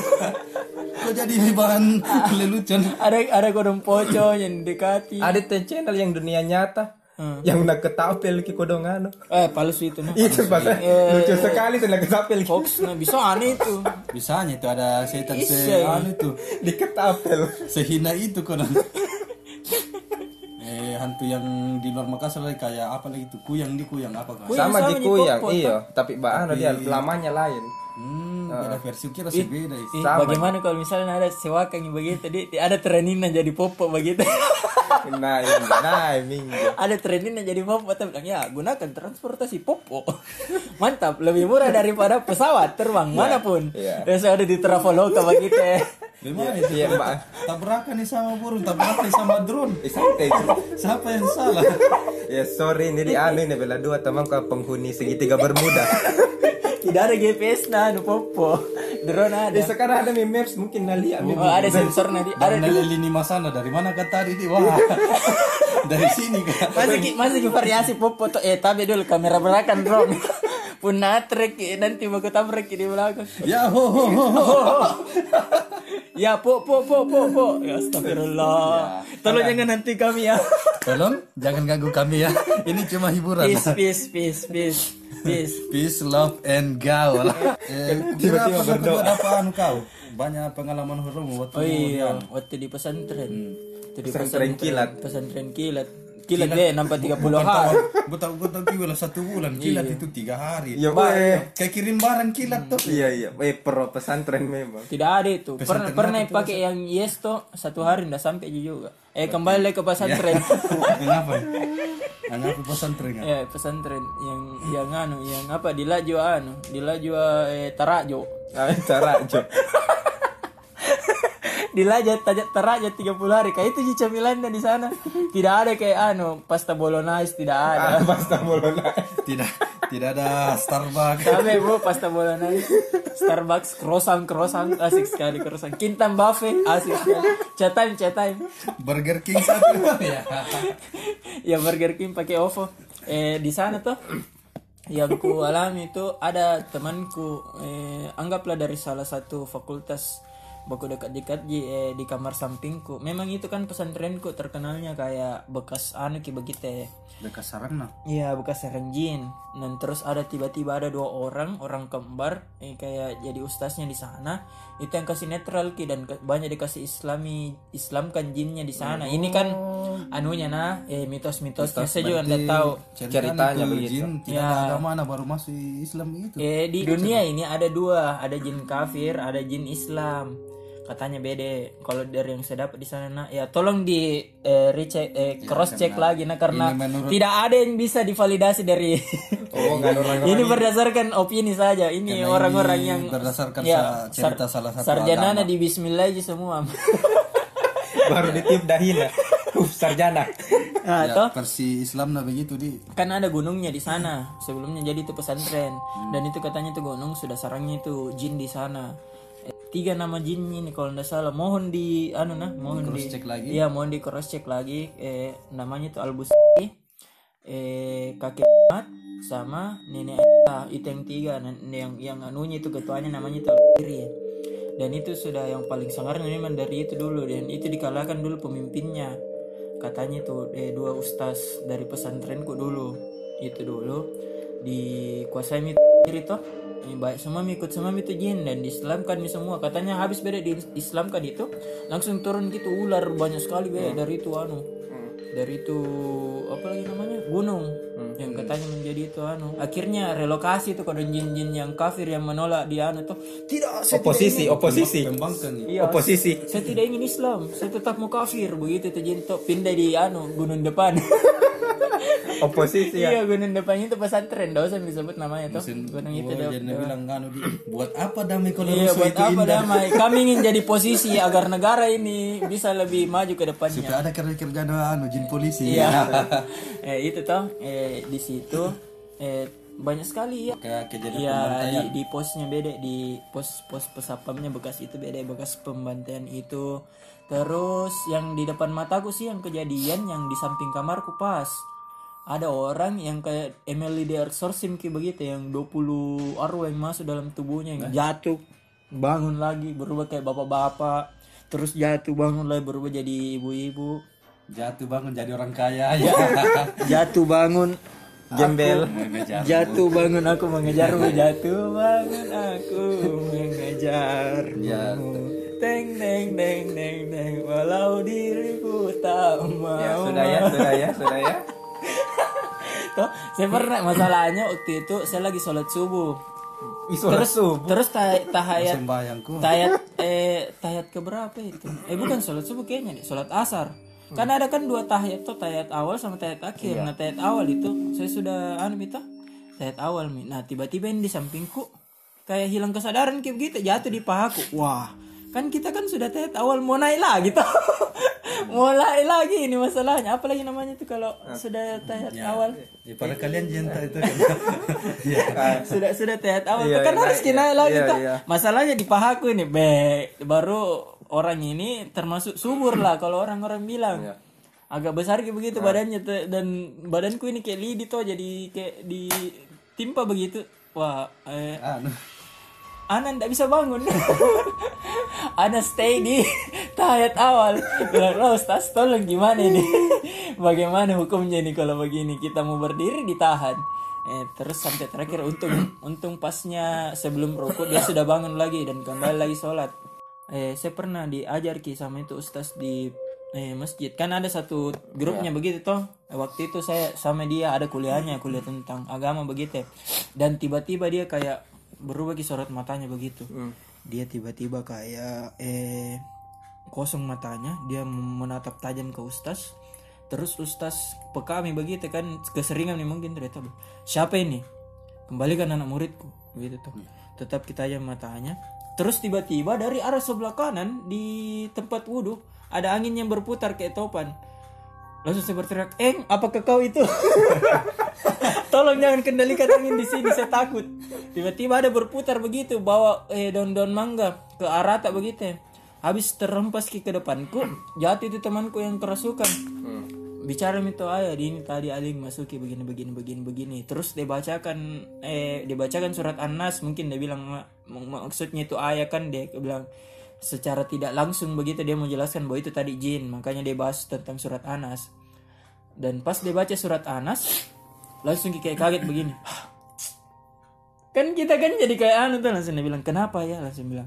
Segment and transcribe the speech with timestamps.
[0.98, 2.02] Kok jadi bahan
[2.34, 2.82] lelucon?
[2.98, 6.97] ada ada kodong poco yang dekati Ada channel yang dunia nyata.
[7.18, 7.42] Hmm.
[7.42, 9.10] Yang nak ketapel ki kodong anu.
[9.26, 11.18] eh palsu itu mah Itu pas Eh.
[11.18, 12.46] lucu sekali tuh nak ketapel ki.
[12.46, 13.74] hoax nah bisa aneh itu
[14.08, 16.30] Bisanya itu ada setan se anu itu.
[16.62, 17.66] Diketapel.
[17.66, 18.70] Sehina itu konon.
[20.60, 21.42] eh hantu yang
[21.80, 23.36] di luar Makassar lagi kayak apa lagi itu?
[23.42, 24.46] Kuyang di kuyang apa kan?
[24.48, 25.76] Sama sama di di kuyang, iya.
[25.90, 27.64] Tapi bahan dia lamanya lain.
[27.98, 32.40] Hmm, beda versi kira sih beda Ih, bagaimana kalau misalnya ada sewakan yang begitu di,
[32.48, 32.80] di- ada
[33.22, 34.24] yang jadi popo begitu?
[35.08, 36.52] Nah, ini, nah, minggu.
[36.76, 36.96] ada
[37.40, 40.04] yang jadi popo tapi bilang ya gunakan transportasi popo
[40.82, 43.72] mantap lebih murah daripada pesawat terbang mana pun.
[43.72, 44.04] iya.
[44.04, 45.56] ya saya ada di Traveloka begitu
[46.18, 46.74] Gimana itu?
[46.74, 47.14] Iya, Mbak.
[47.46, 49.74] Tabrakan nih sama burung, tabrakan nih sama drone.
[49.86, 50.28] Eh, santai.
[50.74, 51.62] Siapa yang salah?
[52.26, 55.84] Ya sorry ini di anu ini bela dua teman kau penghuni segitiga bermuda.
[56.78, 58.54] tidak ada GPS nah anu popo
[59.02, 61.20] drone ada Di sekarang ada memes mungkin nali ya.
[61.20, 64.62] oh, ada sensor nanti ada dari lini masana dari mana kan tadi di wah.
[65.90, 66.70] dari sini kan.
[66.72, 70.16] masih masih variasi popo tuh eh tapi dulu kamera belakang drone
[70.78, 74.26] pun natrek eh, nanti mau ketabrak di belakang Ya ho ho ho.
[74.30, 74.58] ho.
[76.18, 77.46] Ya, po, po, po, po, po.
[77.62, 79.06] Ya, astagfirullah.
[79.22, 80.34] Tolong jangan nanti kami ya.
[80.82, 82.30] Tolong jangan ganggu kami ya.
[82.66, 83.46] Ini cuma hiburan.
[83.46, 84.82] Peace, peace, peace, peace,
[85.22, 85.54] peace.
[85.70, 87.30] Peace, love, and gaul.
[87.70, 87.94] Eh,
[88.34, 89.86] apa berdoa apa anu kau?
[90.18, 93.32] Banyak pengalaman horor waktu Oh iya, di- waktu di pesantren.
[93.54, 94.90] Waktu di Pesantren kilat.
[94.98, 95.86] Pesantren kilat.
[96.28, 97.76] Kilat deh, nampak 30 Bukan hari.
[98.04, 100.76] betul betul kilat satu bulan kilat itu tiga hari.
[100.76, 101.40] Iya, Ba- weh.
[101.56, 102.78] Kayak kirim barang kilat tuh.
[102.84, 104.84] Iya iya, eh pro pesantren memang.
[104.84, 105.56] Tidak ada itu.
[105.56, 108.92] Pernah pernah pakai yang yes toh satu hari ndak sampai juga.
[109.10, 110.36] Eh kembali ke pesantren.
[111.00, 111.32] Kenapa?
[112.22, 113.22] Kenapa pesantren kan?
[113.24, 117.10] Eh pesantren yang yang anu yang apa di laju anu di laju
[117.48, 119.16] eh, tarajo Ah, cara
[121.78, 121.82] jo.
[121.82, 123.50] di Laja tajak teraja 30 hari.
[123.54, 124.90] Kayak itu sih camilannya di sana.
[125.30, 127.98] Tidak ada kayak anu pasta bolognese tidak ada.
[127.98, 128.90] Ah, pasta bolona.
[129.22, 129.50] Tidak
[129.88, 131.22] tidak ada Starbucks.
[131.22, 132.66] Sabe bu pasta bolognese.
[133.14, 134.74] Starbucks croissant croissant.
[134.82, 135.72] Asik sekali croissant.
[135.78, 137.30] Kintan buffet asik sekali.
[137.54, 138.42] Chat time
[138.82, 139.78] Burger King satu.
[139.98, 140.24] Ya.
[141.44, 142.70] ya Burger King pakai OVO.
[143.06, 143.96] Eh di sana tuh
[144.88, 147.44] yang ku alami itu ada temanku.
[147.60, 150.24] Eh, anggaplah dari salah satu fakultas
[150.68, 153.00] baku dekat-dekat di eh, di kamar sampingku.
[153.00, 156.84] Memang itu kan pesantrenku terkenalnya kayak bekas anu ki begitu
[157.18, 157.90] Dekat sarana.
[158.06, 159.26] Iya bekas serenjin
[159.58, 164.44] dan terus ada tiba-tiba ada dua orang orang kembar eh, kayak jadi ustaznya di sana.
[164.78, 169.10] Itu yang kasih netral ki dan ke- banyak dikasih islami islamkan jinnya di sana.
[169.10, 169.50] Ini kan
[170.14, 171.90] anunya nah eh mitos-mitosnya.
[171.90, 172.70] Saya juga nggak tahu.
[172.94, 174.06] Ceritanya itu begitu.
[174.22, 175.50] Jin, agama mana baru masuk
[175.82, 176.36] Islam itu.
[176.38, 178.22] eh di dunia ini ada dua.
[178.22, 180.38] Ada jin kafir ada jin Islam
[180.88, 181.44] katanya beda
[181.78, 185.74] kalau dari yang saya dapat di sana nah ya tolong di eh, recheck eh, cross
[185.74, 188.96] check lagi nah karena menurut- tidak ada yang bisa divalidasi dari
[189.50, 195.32] Oh, orang ini berdasarkan opini saja ini orang-orang yang berdasarkan ya, cerita salah satu sarjana
[195.32, 195.44] agama.
[195.44, 196.64] di Bismillah aja semua
[198.10, 199.08] baru ditiup dahina.
[199.50, 200.24] Uh, sarjana.
[200.80, 202.80] nah Ya, toh versi Islam nah begitu di.
[202.90, 205.74] kan ada gunungnya di sana sebelumnya jadi itu pesantren
[206.08, 208.96] dan itu katanya itu gunung sudah sarangnya itu jin di sana
[209.68, 211.32] tiga nama jinnya nih kalau nggak salah.
[211.32, 213.48] Mohon di anu nah mohon di, cross-check lagi.
[213.52, 214.88] iya mohon di cross check lagi.
[214.96, 216.32] Eh namanya itu Albus
[217.48, 218.84] eh kakek Mat
[219.24, 223.48] sama nenek ah, itu yang tiga nan- yang yang anunya itu ketuanya namanya itu
[223.80, 224.08] Kiri ya.
[224.78, 227.26] dan itu sudah yang paling sangarnya memang dari itu dulu.
[227.26, 229.16] Dan itu dikalahkan dulu pemimpinnya.
[229.82, 232.94] Katanya itu eh, dua ustaz dari pesantrenku dulu.
[233.42, 233.98] Itu dulu.
[234.62, 235.74] Dikuasai
[236.06, 236.38] Kiri toh
[236.88, 239.58] baik semua mi ikut semua mi itu jin dan diislamkan mi semua.
[239.58, 241.46] Katanya habis beda diislamkan itu
[241.86, 244.58] langsung turun gitu ular banyak sekali beda dari itu anu.
[245.28, 245.78] Dari itu
[246.48, 247.18] apa lagi namanya?
[247.28, 247.64] Gunung.
[248.16, 249.48] Yang katanya menjadi itu anu.
[249.56, 253.14] Akhirnya relokasi itu kalau jin-jin yang kafir yang menolak dia anu tuh.
[253.44, 255.00] Tidak saya tidak Oposisi, ingin- oposisi.
[255.04, 255.66] Kembangkan nih.
[255.68, 256.32] Iya, Oposisi.
[256.44, 257.40] saya tidak ingin Islam.
[257.52, 259.38] Saya tetap mau kafir begitu itu jin tuh.
[259.38, 260.96] Pindah di anu gunung depan
[262.38, 263.10] Oposisi ya.
[263.10, 264.54] iya gunung depan itu pesantren.
[264.54, 268.70] Dah usah disebut namanya tuh gunung itu dah- jadi bilang di buat apa damai kalau
[268.70, 269.46] Iya rusuh buat itu apa indah?
[269.46, 269.84] damai?
[269.90, 273.82] Kami ingin jadi posisi agar negara ini bisa lebih maju ke depannya.
[273.82, 275.74] Supaya ada kerja-kerjaan anu jin polisi.
[275.74, 275.88] Iya.
[276.88, 277.50] eh, itu toh.
[277.58, 278.62] Eh, di situ
[279.18, 279.46] eh,
[279.78, 280.54] banyak sekali ya.
[280.58, 282.96] kayak kejadian pembantaian di, di posnya beda di
[283.30, 286.82] pos pos pesapamnya bekas itu beda bekas pembantaian itu.
[287.28, 291.48] Terus yang di depan mataku sih yang kejadian yang di samping kamarku pas.
[292.28, 297.32] Ada orang yang kayak Emily the Exorcism kayak begitu yang 20 arwah yang masuk dalam
[297.32, 298.36] tubuhnya yang jatuh
[298.92, 301.12] bangun lagi berubah kayak bapak-bapak.
[301.48, 304.00] Terus jatuh bangun lagi berubah jadi ibu-ibu.
[304.48, 306.12] Jatuh bangun jadi orang kaya ya.
[306.84, 307.76] Jatuh bangun
[308.28, 308.84] Gembel.
[309.48, 312.84] jatuh bangun aku mengejarmu jatuh bangun aku
[313.32, 314.44] mengejar
[315.58, 321.18] teng teng teng teng teng walau diriku tak mau Ya, sudah ya, sudah ya, sudah
[321.28, 321.36] ya.
[322.94, 326.18] Toh, saya pernah masalahnya waktu itu saya lagi sholat subuh.
[326.90, 327.30] Isolat terus
[327.62, 328.82] terus ta- tahayat
[329.38, 331.68] tahayat eh tahayat keberapa itu?
[331.86, 333.70] Eh bukan sholat subuh kayaknya deh sholat asar.
[334.08, 336.80] Karena ada kan dua tahiyat tuh tahiyat awal sama tahiyat akhir.
[336.80, 338.98] Nah tahiyat awal itu saya sudah anu itu
[339.60, 341.68] tahiyat awal nah tiba-tiba ini di sampingku
[342.24, 344.42] kayak hilang kesadaran kayak begitu jatuh di pahaku.
[344.56, 344.90] Wah
[345.28, 347.44] kan kita kan sudah tahiyat awal mau naik lagi tuh
[348.54, 350.16] mau naik lagi ini masalahnya.
[350.16, 352.56] Apalagi namanya tuh kalau sudah tahiyat awal?
[352.86, 354.14] Ya pada kalian jenta itu kan.
[355.08, 357.98] Ya sudah sudah tahiyat awal Iya, kan iya, harus iya, kena lagi iya, toh.
[357.98, 358.14] iya.
[358.24, 359.70] masalahnya di pahaku ini be
[360.24, 363.98] baru orang ini termasuk subur lah kalau orang-orang bilang.
[364.04, 364.16] Iya.
[364.68, 366.28] agak besar kayak begitu badannya tuh.
[366.28, 370.44] dan badanku ini kayak lidi tuh jadi kayak ditimpa begitu.
[370.76, 371.88] Wah eh, anu
[372.88, 373.84] Ana ndak bisa bangun.
[375.42, 376.24] Ana stay di
[376.72, 377.60] tahayat awal.
[377.92, 379.60] Bilang, "Lo Ustaz, tolong gimana ini?
[380.40, 382.16] Bagaimana hukumnya nih kalau begini?
[382.16, 383.56] Kita mau berdiri ditahan."
[384.08, 385.52] Eh, terus sampai terakhir untung
[385.88, 389.68] untung pasnya sebelum rukuk dia sudah bangun lagi dan kembali lagi sholat.
[390.32, 392.88] Eh, saya pernah diajar ki sama itu ustaz di
[393.36, 398.20] eh, masjid kan ada satu grupnya begitu toh waktu itu saya sama dia ada kuliahnya
[398.20, 399.64] kuliah tentang agama begitu
[400.16, 401.44] dan tiba-tiba dia kayak
[401.78, 403.24] berubah ki sorot matanya begitu.
[403.86, 405.98] Dia tiba-tiba kayak eh
[406.68, 409.56] kosong matanya dia menatap tajam ke ustaz.
[410.08, 413.44] Terus ustaz pekami begitu kan keseringan nih mungkin ternyata
[413.84, 414.44] siapa ini?
[415.08, 416.08] Kembalikan anak muridku.
[416.36, 416.72] Gitu tuh.
[417.16, 418.36] Tetap kita aja matanya.
[418.78, 424.14] Terus tiba-tiba dari arah sebelah kanan di tempat wudhu ada angin yang berputar kayak topan
[425.08, 426.84] langsung saya berteriak eng apakah kau itu?
[428.52, 430.68] Tolong jangan kendalikan angin di sini saya takut.
[431.16, 435.36] Tiba-tiba ada berputar begitu bawa eh daun-daun mangga ke arah tak begitu.
[435.80, 437.40] Habis terhempas ke ke depanku
[437.80, 439.56] jatuh itu temanku yang kerasukan.
[440.28, 443.58] Bicara itu ayah di ini tadi aling masuki begini begini begini begini.
[443.64, 448.60] Terus dia bacakan eh dia bacakan surat an-nas mungkin dia bilang "Ma- mak- maksudnya itu
[448.60, 449.64] ayah kan dia bilang.
[450.18, 454.18] Secara tidak langsung begitu dia mau jelaskan bahwa itu tadi jin makanya dia bahas tentang
[454.18, 454.90] surat anas
[455.78, 457.46] dan pas dia baca surat anas
[458.02, 459.14] langsung kayak kaget begini
[460.90, 463.86] kan kita kan jadi kayak anu tuh langsung dia bilang kenapa ya langsung bilang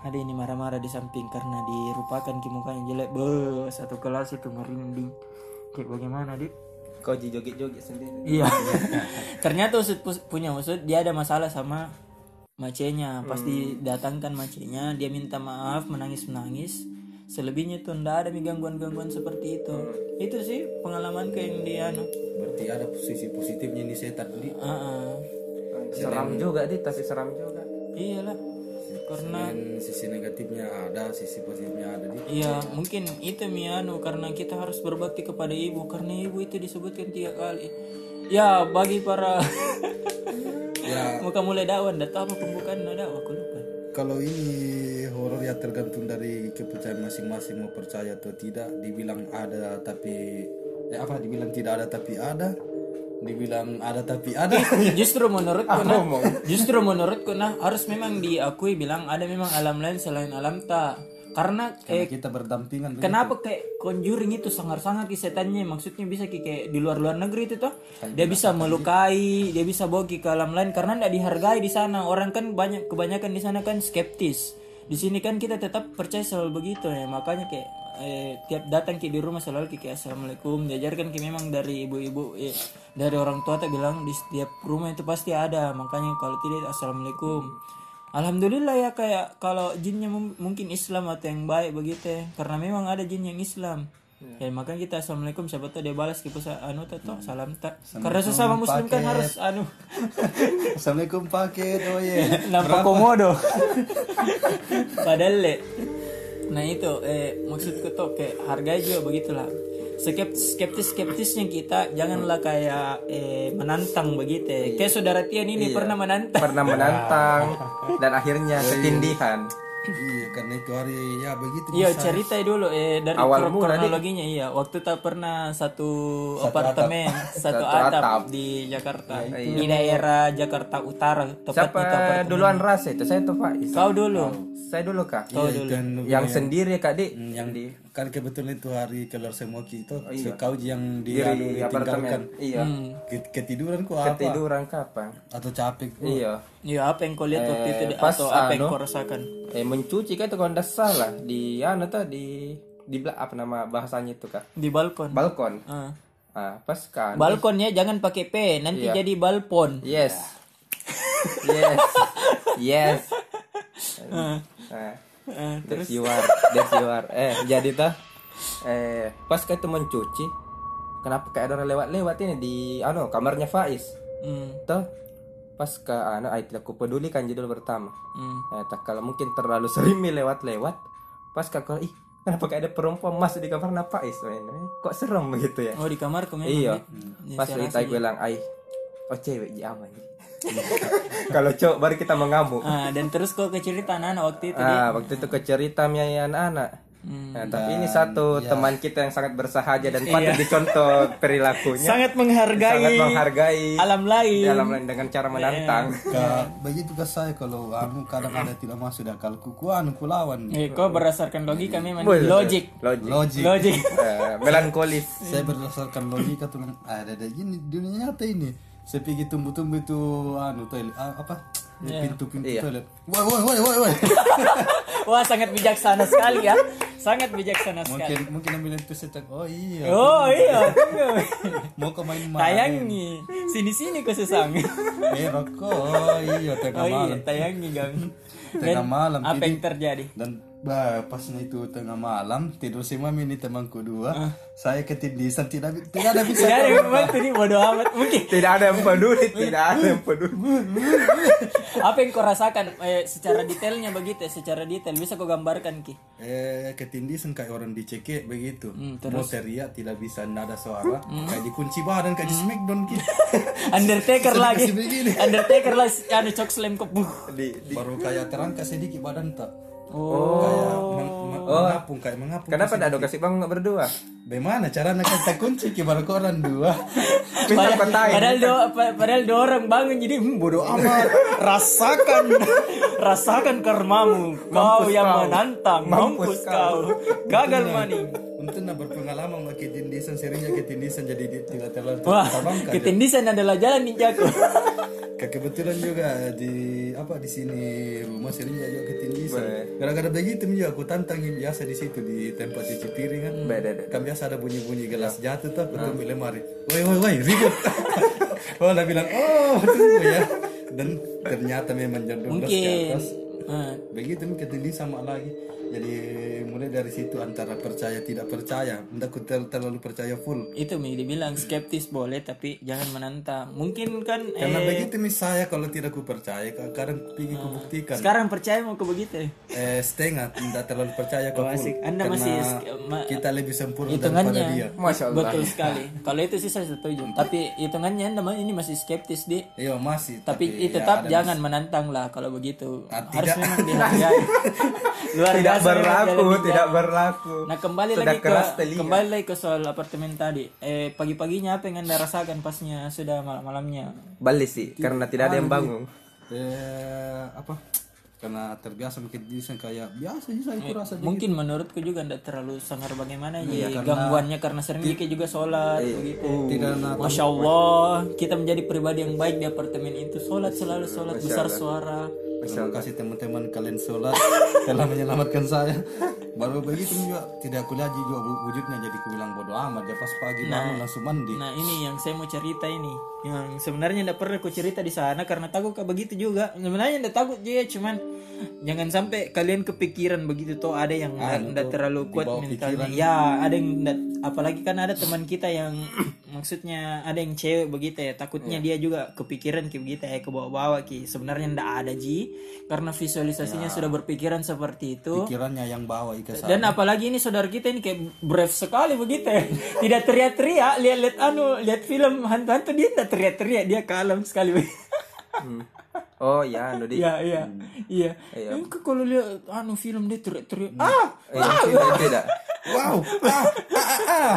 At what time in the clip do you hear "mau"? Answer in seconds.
47.58-47.74, 231.80-231.96, 258.98-259.22, 328.64-328.74, 382.14-382.24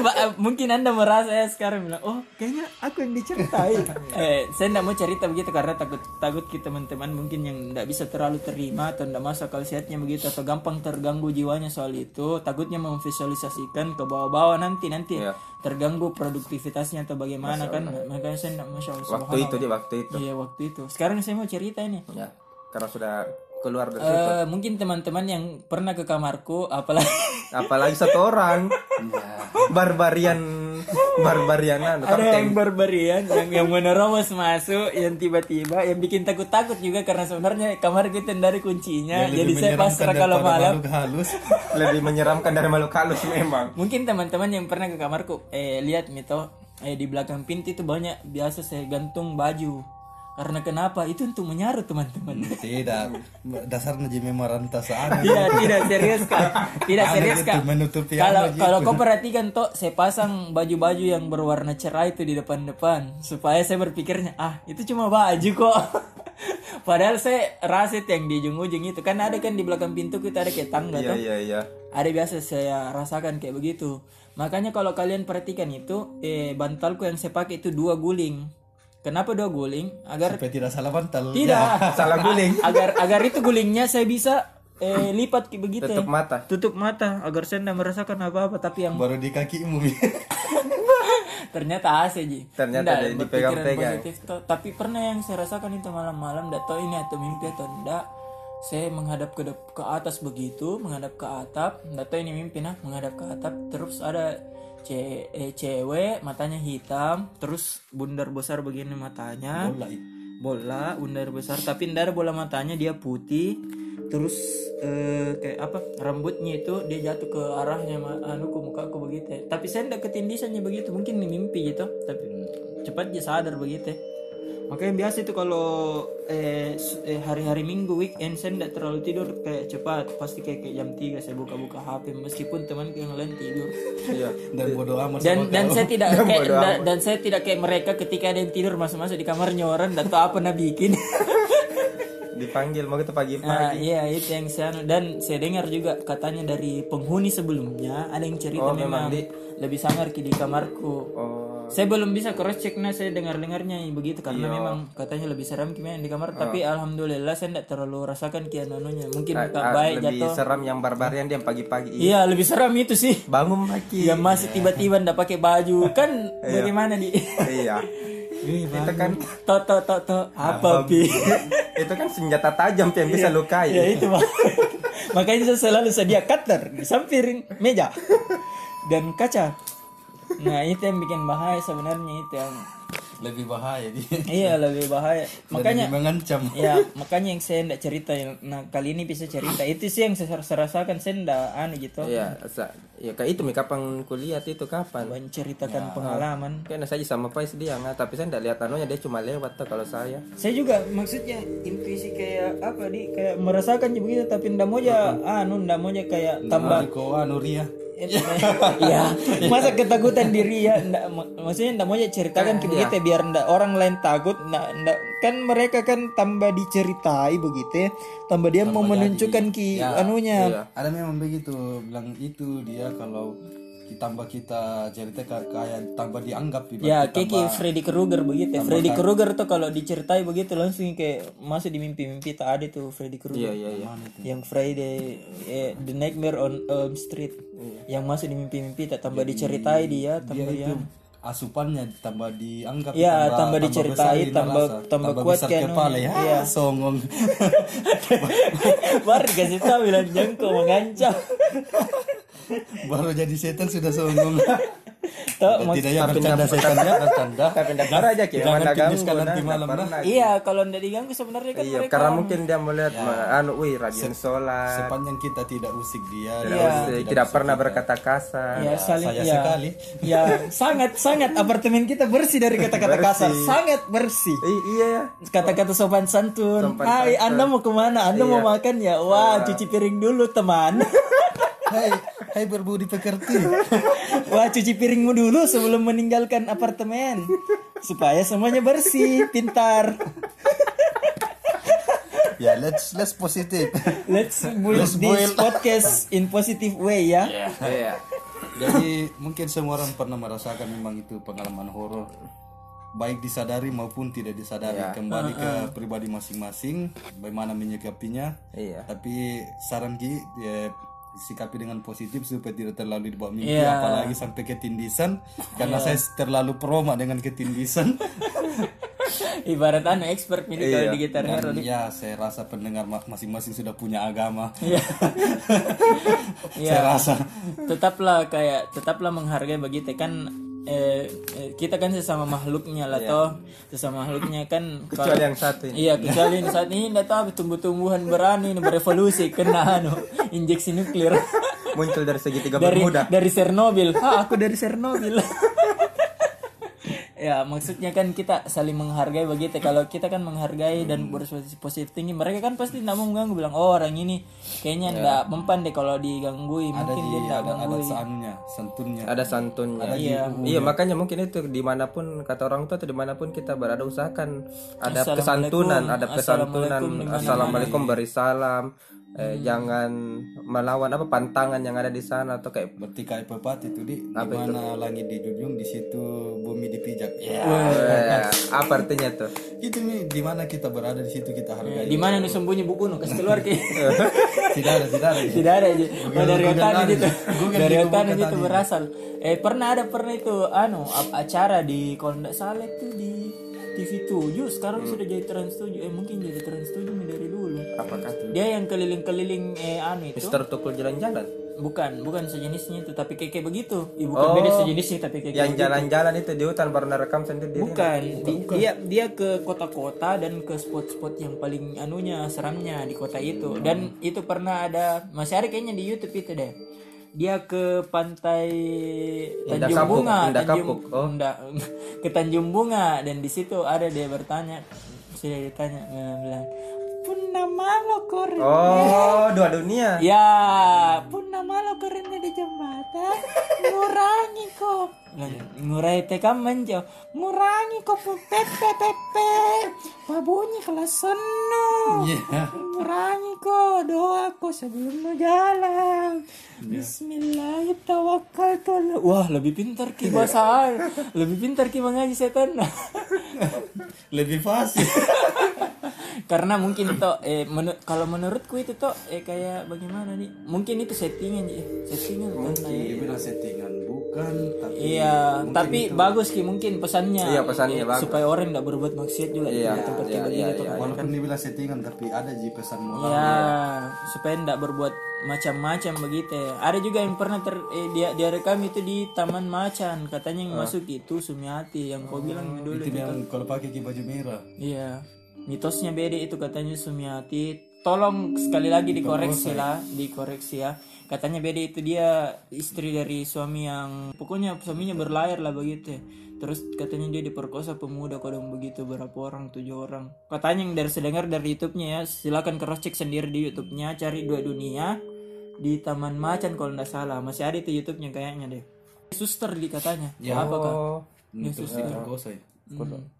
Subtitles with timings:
[0.00, 3.84] Ba- eh, mungkin anda merasa ya sekarang bilang oh kayaknya aku yang diceritain.
[4.16, 8.04] Eh saya tidak mau cerita begitu karena takut takut kita teman-teman mungkin yang tidak bisa
[8.06, 12.76] terlalu terima atau tidak masuk akal sehatnya begitu atau gampang terganggu jiwanya soal itu takutnya
[12.78, 15.32] memvisualisasikan ke bawah-bawah nanti nanti Iya.
[15.60, 17.88] terganggu produktivitasnya atau bagaimana kan.
[18.06, 20.14] Makanya saya tidak masya Allah waktu itu di waktu itu.
[20.18, 20.82] Iya waktu itu.
[20.88, 22.04] Sekarang saya mau cerita ini.
[22.12, 22.32] Ya
[22.68, 23.14] karena sudah
[23.60, 24.14] keluar dari situ.
[24.14, 27.10] Eh, mungkin teman-teman yang pernah ke kamarku apalagi
[27.50, 28.70] apalagi satu orang.
[29.70, 30.40] Barbarian.
[31.18, 37.02] Barbarian anu ada yang barbarian yang yang menerobos masuk yang tiba-tiba yang bikin takut-takut juga
[37.02, 39.26] karena sebenarnya kamar kita dari kuncinya.
[39.26, 41.34] Jadi saya pasrah kalau malam halus.
[41.74, 43.74] lebih menyeramkan dari makhluk halus memang.
[43.74, 48.22] Mungkin teman-teman yang pernah ke kamarku eh lihat mito eh di belakang pintu itu banyak
[48.22, 49.97] biasa saya gantung baju
[50.38, 51.02] karena kenapa?
[51.10, 52.46] Itu untuk menyaru teman-teman.
[52.62, 53.10] Tidak.
[53.66, 55.18] Dasarnya jadi memaranta sana.
[55.18, 56.50] tidak tidak serius kak.
[56.86, 57.66] Tidak serius kak.
[57.66, 58.62] menutupi kalau gitu.
[58.62, 63.82] kalau kau perhatikan toh saya pasang baju-baju yang berwarna cerah itu di depan-depan supaya saya
[63.82, 65.82] berpikirnya ah itu cuma baju kok.
[66.88, 69.02] Padahal saya rasit yang di ujung-ujung itu.
[69.02, 71.60] Kan ada kan di belakang pintu kita ada kayak tangga iya iya iya.
[71.90, 74.06] Ada biasa saya rasakan kayak begitu.
[74.38, 78.57] Makanya kalau kalian perhatikan itu eh bantalku yang saya pakai itu dua guling
[79.08, 79.88] kenapa dua guling?
[80.04, 81.32] Agar Supaya tidak salah bantal.
[81.32, 81.64] tidak.
[81.98, 82.52] Salah guling.
[82.60, 85.88] Agar agar itu gulingnya saya bisa eh, lipat kayak begitu.
[85.88, 86.36] Tutup mata.
[86.44, 89.80] Tutup mata agar saya tidak merasakan apa-apa tapi yang Baru di kakimu.
[91.48, 92.40] ternyata AC ji.
[92.52, 93.94] Ternyata Nggak, dia berpikiran dipegang-pegang.
[93.98, 94.14] positif.
[94.22, 94.40] Toh.
[94.44, 98.04] tapi pernah yang saya rasakan itu malam-malam nggak tahu ini atau mimpi atau enggak
[98.58, 101.80] saya menghadap ke ke atas begitu menghadap ke atap.
[101.86, 104.36] Nggak tahu ini mimpi nah menghadap ke atap terus ada
[104.84, 110.06] ce eh, cewek matanya hitam terus bundar besar begini matanya Bola itu.
[110.38, 113.58] bola bundar besar tapi ada bola matanya dia putih
[114.08, 114.34] terus
[114.80, 119.40] eh, kayak apa rambutnya itu dia jatuh ke arahnya anu ke muka aku begitu ya.
[119.50, 122.24] tapi saya ndak ketindisannya begitu mungkin mimpi gitu tapi
[122.86, 123.98] cepat dia sadar begitu ya.
[124.68, 130.04] Makanya biasa itu kalau eh, eh, hari-hari minggu weekend saya ndak terlalu tidur kayak cepat.
[130.20, 133.68] Pasti kayak, kayak jam 3 saya buka-buka HP meskipun temanku yang lain tidur.
[134.12, 134.30] Iya.
[134.52, 137.90] Dan bodo amat dan sama dan saya tidak kayak da- dan saya tidak kayak mereka
[137.96, 140.92] ketika ada yang tidur masuk-masuk di kamarnya orang dan tahu apa nak bikin.
[142.38, 143.50] Dipanggil mau kita pagi-pagi.
[143.50, 144.86] Nah iya itu yang saya anu.
[144.86, 149.26] dan saya dengar juga katanya dari penghuni sebelumnya ada yang cerita Oh, memang memang di-
[149.58, 150.94] lebih sangar di kamarku.
[151.18, 154.26] Oh saya belum bisa cross check nah saya dengar dengarnya begitu Iya.
[154.34, 156.34] karena memang katanya lebih seram ki memang di kamar.
[156.34, 159.06] Tapi alhamdulillah saya tidak terlalu rasakan ki anunya.
[159.08, 160.34] Mungkin bukan ah, baik lebih jatuh.
[160.34, 161.90] seram yang barbarian dia yang pagi-pagi.
[161.94, 163.14] Iya lebih seram itu sih.
[163.28, 165.92] Bangun lagi yang masih tiba-tiba ndak pakai baju.
[165.94, 166.10] Kan
[166.42, 167.14] bagaimana di?
[167.46, 167.78] Iya.
[168.48, 171.04] Itu kan to to to to apa pi?
[171.82, 174.22] Itu kan senjata tajam yang bisa lukai ya itu Pak.
[175.16, 177.94] makanya saya selalu sedia cutter di samping meja.
[178.90, 179.54] Dan kaca
[180.38, 182.54] nah itu yang bikin bahaya sebenarnya itu yang
[183.18, 184.14] lebih bahaya dia.
[184.30, 186.38] iya lebih bahaya makanya Lebih mengancam.
[186.54, 190.38] ya makanya yang saya ndak cerita nah kali ini bisa cerita itu sih yang saya,
[190.38, 194.62] saya rasakan saya ndak aneh gitu Iya, sa- ya kayak itu mi kapan kuliah itu
[194.64, 195.10] kapan?
[195.10, 199.18] menceritakan pengalaman Kayaknya saja sama Pais dia nggak, tapi saya nggak lihat anunya dia cuma
[199.18, 200.22] lewat tuh kalau saya.
[200.34, 205.58] saya juga maksudnya intuisi kayak apa di kayak merasakan begitu tapi ndak mau aja anu
[205.58, 207.66] ndak mau kayak tambah Kau anu Ria.
[208.78, 209.02] Ya
[209.50, 210.78] masa ketakutan diri ya?
[211.10, 214.38] Mak- maksudnya ndak mau ya ceritakan begitu ya, biar ndak orang lain takut.
[214.38, 217.90] Ndak, ndak kan mereka kan tambah diceritai begitu ya.
[218.30, 220.68] Tambah dia mau menunjukkan ki anunya.
[220.78, 223.34] Ada memang begitu bilang itu dia kalau
[223.88, 224.60] ditambah kita
[224.92, 228.62] cerita ka- kayak tambah dianggap ya kayak kayak Freddy Krueger begitu ya.
[228.62, 233.16] Freddy Krueger tuh kalau diceritai begitu langsung kayak masuk di mimpi-mimpi tak ada tuh Freddy
[233.16, 233.48] Krueger.
[233.48, 233.86] Iya iya iya.
[234.22, 234.96] Yang Friday
[235.48, 237.32] eh, The Nightmare on Elm Street.
[237.88, 240.76] Yang masuk di mimpi-mimpi tak tambah diceritai dia tambah dia ya itu
[241.18, 246.38] asupannya tambah dianggap Ya, tambah diceritai, besar tambah- dinalasa, tambah kuat kan, kepala ya iya.
[246.46, 247.02] songong.
[249.06, 251.14] Baru dikasih tahu bilang jengko mengancam
[252.84, 254.40] baru jadi setan sudah songong.
[255.38, 256.02] Tuh, mak- tidak ya.
[256.04, 257.46] bercanda setannya bercanda
[257.86, 260.00] parah aja kita Jangan kuduskan nanti malam, pernah.
[260.02, 263.78] iya kalau ndak diganggu sebenarnya kan iya mereka karena mungkin dia melihat ma- anu wih
[263.78, 264.74] rajin sholat.
[264.76, 266.66] sepanjang kita tidak usik dia tidak, Iya.
[266.68, 269.68] usik, tidak pernah berkata kasar ya saling saya ya, sekali.
[270.02, 270.20] ya
[270.50, 273.30] sangat sangat apartemen kita bersih dari kata-kata kasar.
[273.38, 274.34] Sangat bersih.
[274.36, 274.88] I- iya.
[275.14, 276.74] Ya kata-kata sopan santun.
[276.74, 277.22] Sopan Hai santun.
[277.24, 278.00] anda mau ke mana?
[278.04, 278.74] Anda mau makan?
[278.78, 280.82] Ya wah cuci piring dulu teman.
[281.64, 281.94] Hai
[282.34, 283.38] hai berbudi pekerti.
[284.32, 287.24] Wah cuci piringmu dulu sebelum meninggalkan apartemen.
[287.80, 289.96] Supaya semuanya bersih, pintar.
[292.38, 293.74] ya let's let's positif
[294.06, 297.26] Let's build this podcast in positive way ya.
[297.58, 297.98] iya.
[298.58, 302.10] Jadi mungkin semua orang pernah merasakan memang itu pengalaman horor.
[302.98, 304.82] Baik disadari maupun tidak disadari.
[304.94, 306.90] Kembali ke pribadi masing-masing
[307.22, 308.34] bagaimana menyikapinya.
[308.54, 308.82] Iya.
[308.86, 310.74] Tapi saran Ki ya
[311.18, 313.68] sikapi dengan positif supaya tidak terlalu dibawa mimpi Iya.
[313.76, 315.18] apalagi sampai ketindisan
[315.54, 317.94] karena saya terlalu proma dengan ketindisan
[319.40, 321.50] Ibarat anu expert ini kalau di gitar hero.
[321.56, 324.52] ya saya rasa pendengar ma- masing-masing sudah punya agama.
[324.60, 324.82] Iya.
[326.68, 327.14] saya rasa.
[327.56, 330.28] Tetaplah kayak tetaplah menghargai begitu kan
[330.68, 331.02] eh,
[331.34, 333.28] eh, kita kan sesama makhluknya lah toh.
[333.68, 334.62] Sesama makhluknya kan
[334.92, 335.74] kalau- kecuali yang satu ini.
[335.80, 339.96] Iya kecuali ini saat ini nggak tahu tumbuh-tumbuhan berani ini berevolusi kena anu
[340.28, 341.16] injeksi nuklir.
[341.72, 343.06] Muncul dari segitiga dari bermuda.
[343.06, 343.94] dari Chernobyl.
[343.96, 345.16] Ah, aku dari Chernobyl.
[347.18, 349.58] ya maksudnya kan kita saling menghargai begitu.
[349.58, 353.54] Kalau kita kan menghargai dan berpositif positif tinggi mereka kan pasti tidak mau mengganggu bilang
[353.58, 354.22] oh orang ini
[354.62, 357.88] kayaknya nggak mempan deh kalau digangguin ada mungkin di dia nggak ada, ada gangguin.
[357.90, 359.04] seanunya santunnya.
[359.04, 359.90] Ada santunnya.
[359.98, 360.22] Iya.
[360.46, 363.58] iya makanya mungkin itu di mana pun kata orang tua atau di mana pun kita
[363.58, 364.46] berada usahakan.
[364.78, 368.64] Ada kesantunan ada kesantunan Assalamualaikum assalamualaikum beri salam
[369.16, 369.90] eh, jangan
[370.44, 374.12] melawan apa pantangan yang ada di sana atau kayak berarti kayak pepatah itu di di
[374.12, 376.02] mana langit dijunjung di situ
[376.44, 377.16] bumi dipijak.
[377.16, 377.40] Iya.
[377.48, 379.30] eh, apa artinya tuh
[379.64, 381.88] itu nih di mana kita berada di situ kita hargai.
[381.88, 383.56] Di mana nih sembunyi buku nu kasih keluar ke
[384.56, 385.20] tidak ada tidak ada.
[385.24, 386.92] Tidak ada aja oh, dari Google otak tadi.
[386.92, 388.82] itu Google dari Google itu berasal.
[389.18, 390.82] Eh pernah ada pernah itu anu
[391.14, 393.12] acara di kalau nggak salah itu di
[393.78, 397.37] TV 7 sekarang sudah jadi Trans 7 eh mungkin jadi Trans 7 nih dari dulu
[397.76, 401.26] apakah tuh dia yang keliling-keliling eh anu itu Mister Tukul jalan-jalan
[401.58, 405.52] bukan bukan sejenisnya itu tapi kayak, kayak begitu Ih, bukan beda sejenisnya tapi kayak yang
[405.58, 410.46] jalan-jalan itu di hutan baru rekam sendiri diri Bukan, di- dia dia ke kota-kota dan
[410.46, 413.58] ke spot-spot yang paling anunya seramnya di kota itu.
[413.58, 416.54] Dan itu pernah ada masih ada kayaknya di YouTube itu deh.
[417.10, 418.46] Dia ke pantai
[419.48, 420.80] Tanjung Bunga, Indah Tanjung Kapuk.
[420.94, 421.06] Oh.
[421.10, 421.38] Indah-
[422.06, 424.62] ke Tanjung Bunga dan di situ ada dia bertanya,
[425.18, 425.82] sudah ditanya
[426.22, 426.46] bilang,
[427.38, 433.14] "Punna malo kore." oh dua dunia Ya, punna malo korenya di jembatan,
[433.62, 434.90] ngurangi kok.
[435.58, 436.82] Ngurai teka menjauh,
[437.14, 439.30] ngurangi kok pepe pepe,
[440.10, 442.02] pabunyi kelas sono.
[442.02, 442.50] Iya.
[442.50, 446.26] Ngurangi kok doa kok sebelum lo jalan.
[446.58, 448.98] Bismillahirrahmanirrahim.
[448.98, 450.74] Wah, lebih pintar ki bahasa,
[451.14, 452.58] lebih pintar ki mengaji setan.
[454.10, 454.82] lebih fasih
[456.24, 460.26] karena mungkin itu eh menu- kalau menurutku itu tuh eh kayak bagaimana nih?
[460.42, 462.50] Mungkin itu settingan ya settingan ya.
[462.64, 465.14] dia bilang settingan bukan tapi iya
[465.46, 467.24] tapi bagus ki mungkin pesannya.
[467.28, 468.02] Iya, pesannya Eh, bagus.
[468.02, 470.74] supaya orang tidak berbuat maksiat juga Iya, di tempat iya, kayak iya, begitu iya.
[470.74, 473.08] walaupun dia bilang settingan tapi ada ji pesan moral.
[473.08, 473.30] Ya
[474.08, 476.52] supaya tidak berbuat macam-macam begitu ya.
[476.58, 480.06] ada juga yang pernah ter eh, dia dia rekam itu di taman macan.
[480.06, 484.40] Katanya yang masuk itu Sumiati yang kau bilang dulu itu yang kalau pakai baju merah.
[484.54, 485.02] Iya,
[485.48, 487.66] mitosnya beda itu katanya Sumiati.
[487.80, 490.76] Tolong sekali lagi dikoreksi lah, dikoreksi ya.
[491.08, 495.96] Katanya beda itu dia istri dari suami yang pokoknya suaminya berlayar lah begitu.
[495.96, 496.00] ya.
[496.38, 500.12] Terus katanya dia diperkosa pemuda kodong begitu berapa orang tujuh orang.
[500.28, 504.38] Katanya yang dari sedengar dari YouTube-nya ya silakan cross check sendiri di YouTube-nya cari dua
[504.44, 505.00] dunia.
[505.58, 508.62] di Taman Macan kalau nggak salah masih ada itu YouTube-nya kayaknya deh
[509.10, 510.14] suster di katanya
[510.46, 510.74] apa kak
[511.34, 511.98] ya suster ya.
[513.02, 513.17] Hmm.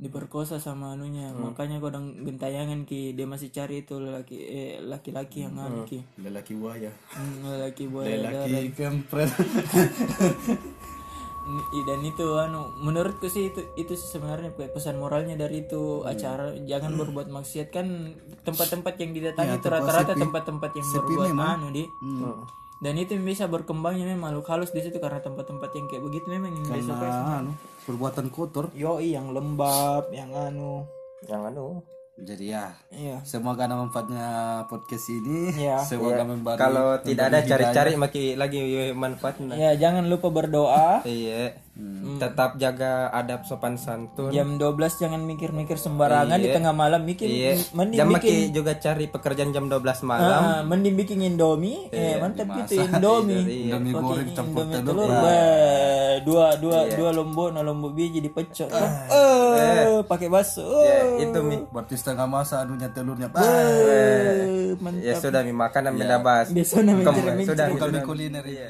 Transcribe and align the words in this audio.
Diperkosa 0.00 0.56
sama 0.56 0.92
anunya. 0.92 1.28
Makanya 1.46 1.76
kodang 1.76 2.24
gentayangan 2.24 2.82
ki 2.82 3.12
dia 3.12 3.24
masih 3.24 3.48
cari 3.48 3.84
itu 3.84 4.00
laki 4.00 4.36
eh, 4.40 4.72
laki-laki 4.80 5.44
yang 5.44 5.54
anu 5.54 5.84
ki 5.84 6.00
Lelaki 6.18 6.56
buaya. 6.56 6.88
Hmm, 7.10 7.60
laki 7.60 7.84
buaya 7.86 8.08
Lelaki 8.16 8.72
kempret. 8.74 9.28
I- 11.50 11.82
dan 11.82 12.00
itu 12.00 12.26
anu 12.36 12.62
menurutku 12.78 13.26
sih 13.26 13.50
itu 13.50 13.60
itu 13.74 13.92
sebenarnya 13.92 14.50
pe- 14.50 14.70
pesan 14.70 14.96
moralnya 14.96 15.34
dari 15.34 15.64
itu 15.64 16.00
acara 16.06 16.54
jangan 16.62 16.90
berbuat 16.96 17.28
maksiat. 17.28 17.68
Kan 17.68 18.14
tempat-tempat 18.40 18.94
yang 18.96 19.10
didatangi 19.12 19.50
itu 19.54 19.66
rata-rata 19.68 20.12
tempat-tempat 20.16 20.70
yang 20.72 20.86
berbuat 20.96 21.28
anu 21.50 21.68
di 21.70 21.84
dan 22.80 22.96
itu 22.96 23.12
yang 23.12 23.24
bisa 23.24 23.44
berkembangnya 23.44 24.08
memang 24.08 24.32
makhluk 24.32 24.48
halus 24.48 24.70
di 24.70 24.80
situ 24.80 24.96
karena 24.96 25.20
tempat-tempat 25.20 25.68
yang 25.70 25.86
kayak 25.86 26.00
begitu 26.02 26.26
memang 26.28 26.50
yang 26.50 26.64
besok 26.66 26.96
Nah, 26.96 27.38
anu, 27.38 27.52
perbuatan 27.84 28.26
kotor. 28.28 28.72
yoi 28.72 29.12
yang 29.12 29.30
lembab 29.30 30.08
yang 30.10 30.32
anu 30.32 30.88
yang 31.22 31.44
anu. 31.44 31.84
Jadi 32.16 32.52
ya, 32.52 32.76
iya 32.90 33.16
semoga 33.22 33.64
ada 33.64 33.76
manfaatnya 33.76 34.28
podcast 34.66 35.08
ini. 35.10 35.56
Iya. 35.56 35.80
Semoga 35.88 36.20
memberi 36.20 36.52
Kalau 36.54 37.00
tidak 37.00 37.32
ada 37.32 37.40
cari-cari 37.40 37.96
maki 37.96 38.36
lagi 38.36 38.60
manfaatnya. 38.92 39.56
ya 39.56 39.72
jangan 39.74 40.04
lupa 40.04 40.28
berdoa 40.28 41.00
Iya. 41.00 41.56
Tetap 42.12 42.58
jaga 42.58 43.08
adab 43.08 43.42
sopan 43.42 43.74
santun. 43.74 44.28
jam 44.28 44.54
12 44.54 44.76
jangan 44.98 45.22
mikir-mikir 45.22 45.74
sembarangan 45.74 46.36
di 46.36 46.50
tengah 46.50 46.70
malam 46.70 47.00
mikir 47.00 47.24
Iya. 47.24 47.56
mending 47.72 47.96
Jam 47.96 48.08
bikin 48.10 48.52
juga 48.52 48.76
cari 48.76 49.06
pekerjaan 49.06 49.48
jam 49.48 49.64
12 49.64 49.80
malam. 50.02 50.40
Ah, 50.42 50.60
mending 50.60 50.92
bikin 50.94 51.22
indomie 51.22 51.88
eh 51.88 52.20
mantap 52.20 52.52
gitu 52.58 52.84
indomie 52.84 53.40
Indomie 53.64 53.92
goreng 53.94 54.28
campur 54.30 54.62
indomie 54.62 54.76
telur. 54.82 54.94
telur 54.98 55.10
Bah, 55.10 56.14
dua 56.20 56.46
dua 56.54 56.78
dua 56.90 57.10
lombok 57.12 57.48
nah 57.50 57.62
lombok 57.62 57.92
biji 57.92 58.20
dipecot 58.20 58.68
eh 58.68 60.04
pakai 60.04 60.28
bakso 60.28 60.66
Ya, 60.82 61.22
itu 61.22 61.38
mi. 61.40 61.64
Berarti 61.64 61.94
setengah 61.94 62.26
masa 62.26 62.60
anunya 62.60 62.90
telurnya. 62.90 63.32
Eh, 63.32 64.76
mantap 64.76 65.00
Ya 65.00 65.14
sudah 65.16 65.40
mi 65.40 65.54
makan 65.54 65.80
dan 65.82 65.92
beda 65.94 66.18
bas. 66.18 66.50
biasa 66.50 66.82
namanya 66.82 67.40
sudah 67.40 67.66
sudah. 67.72 68.02
kuliner 68.04 68.44
ya. 68.44 68.68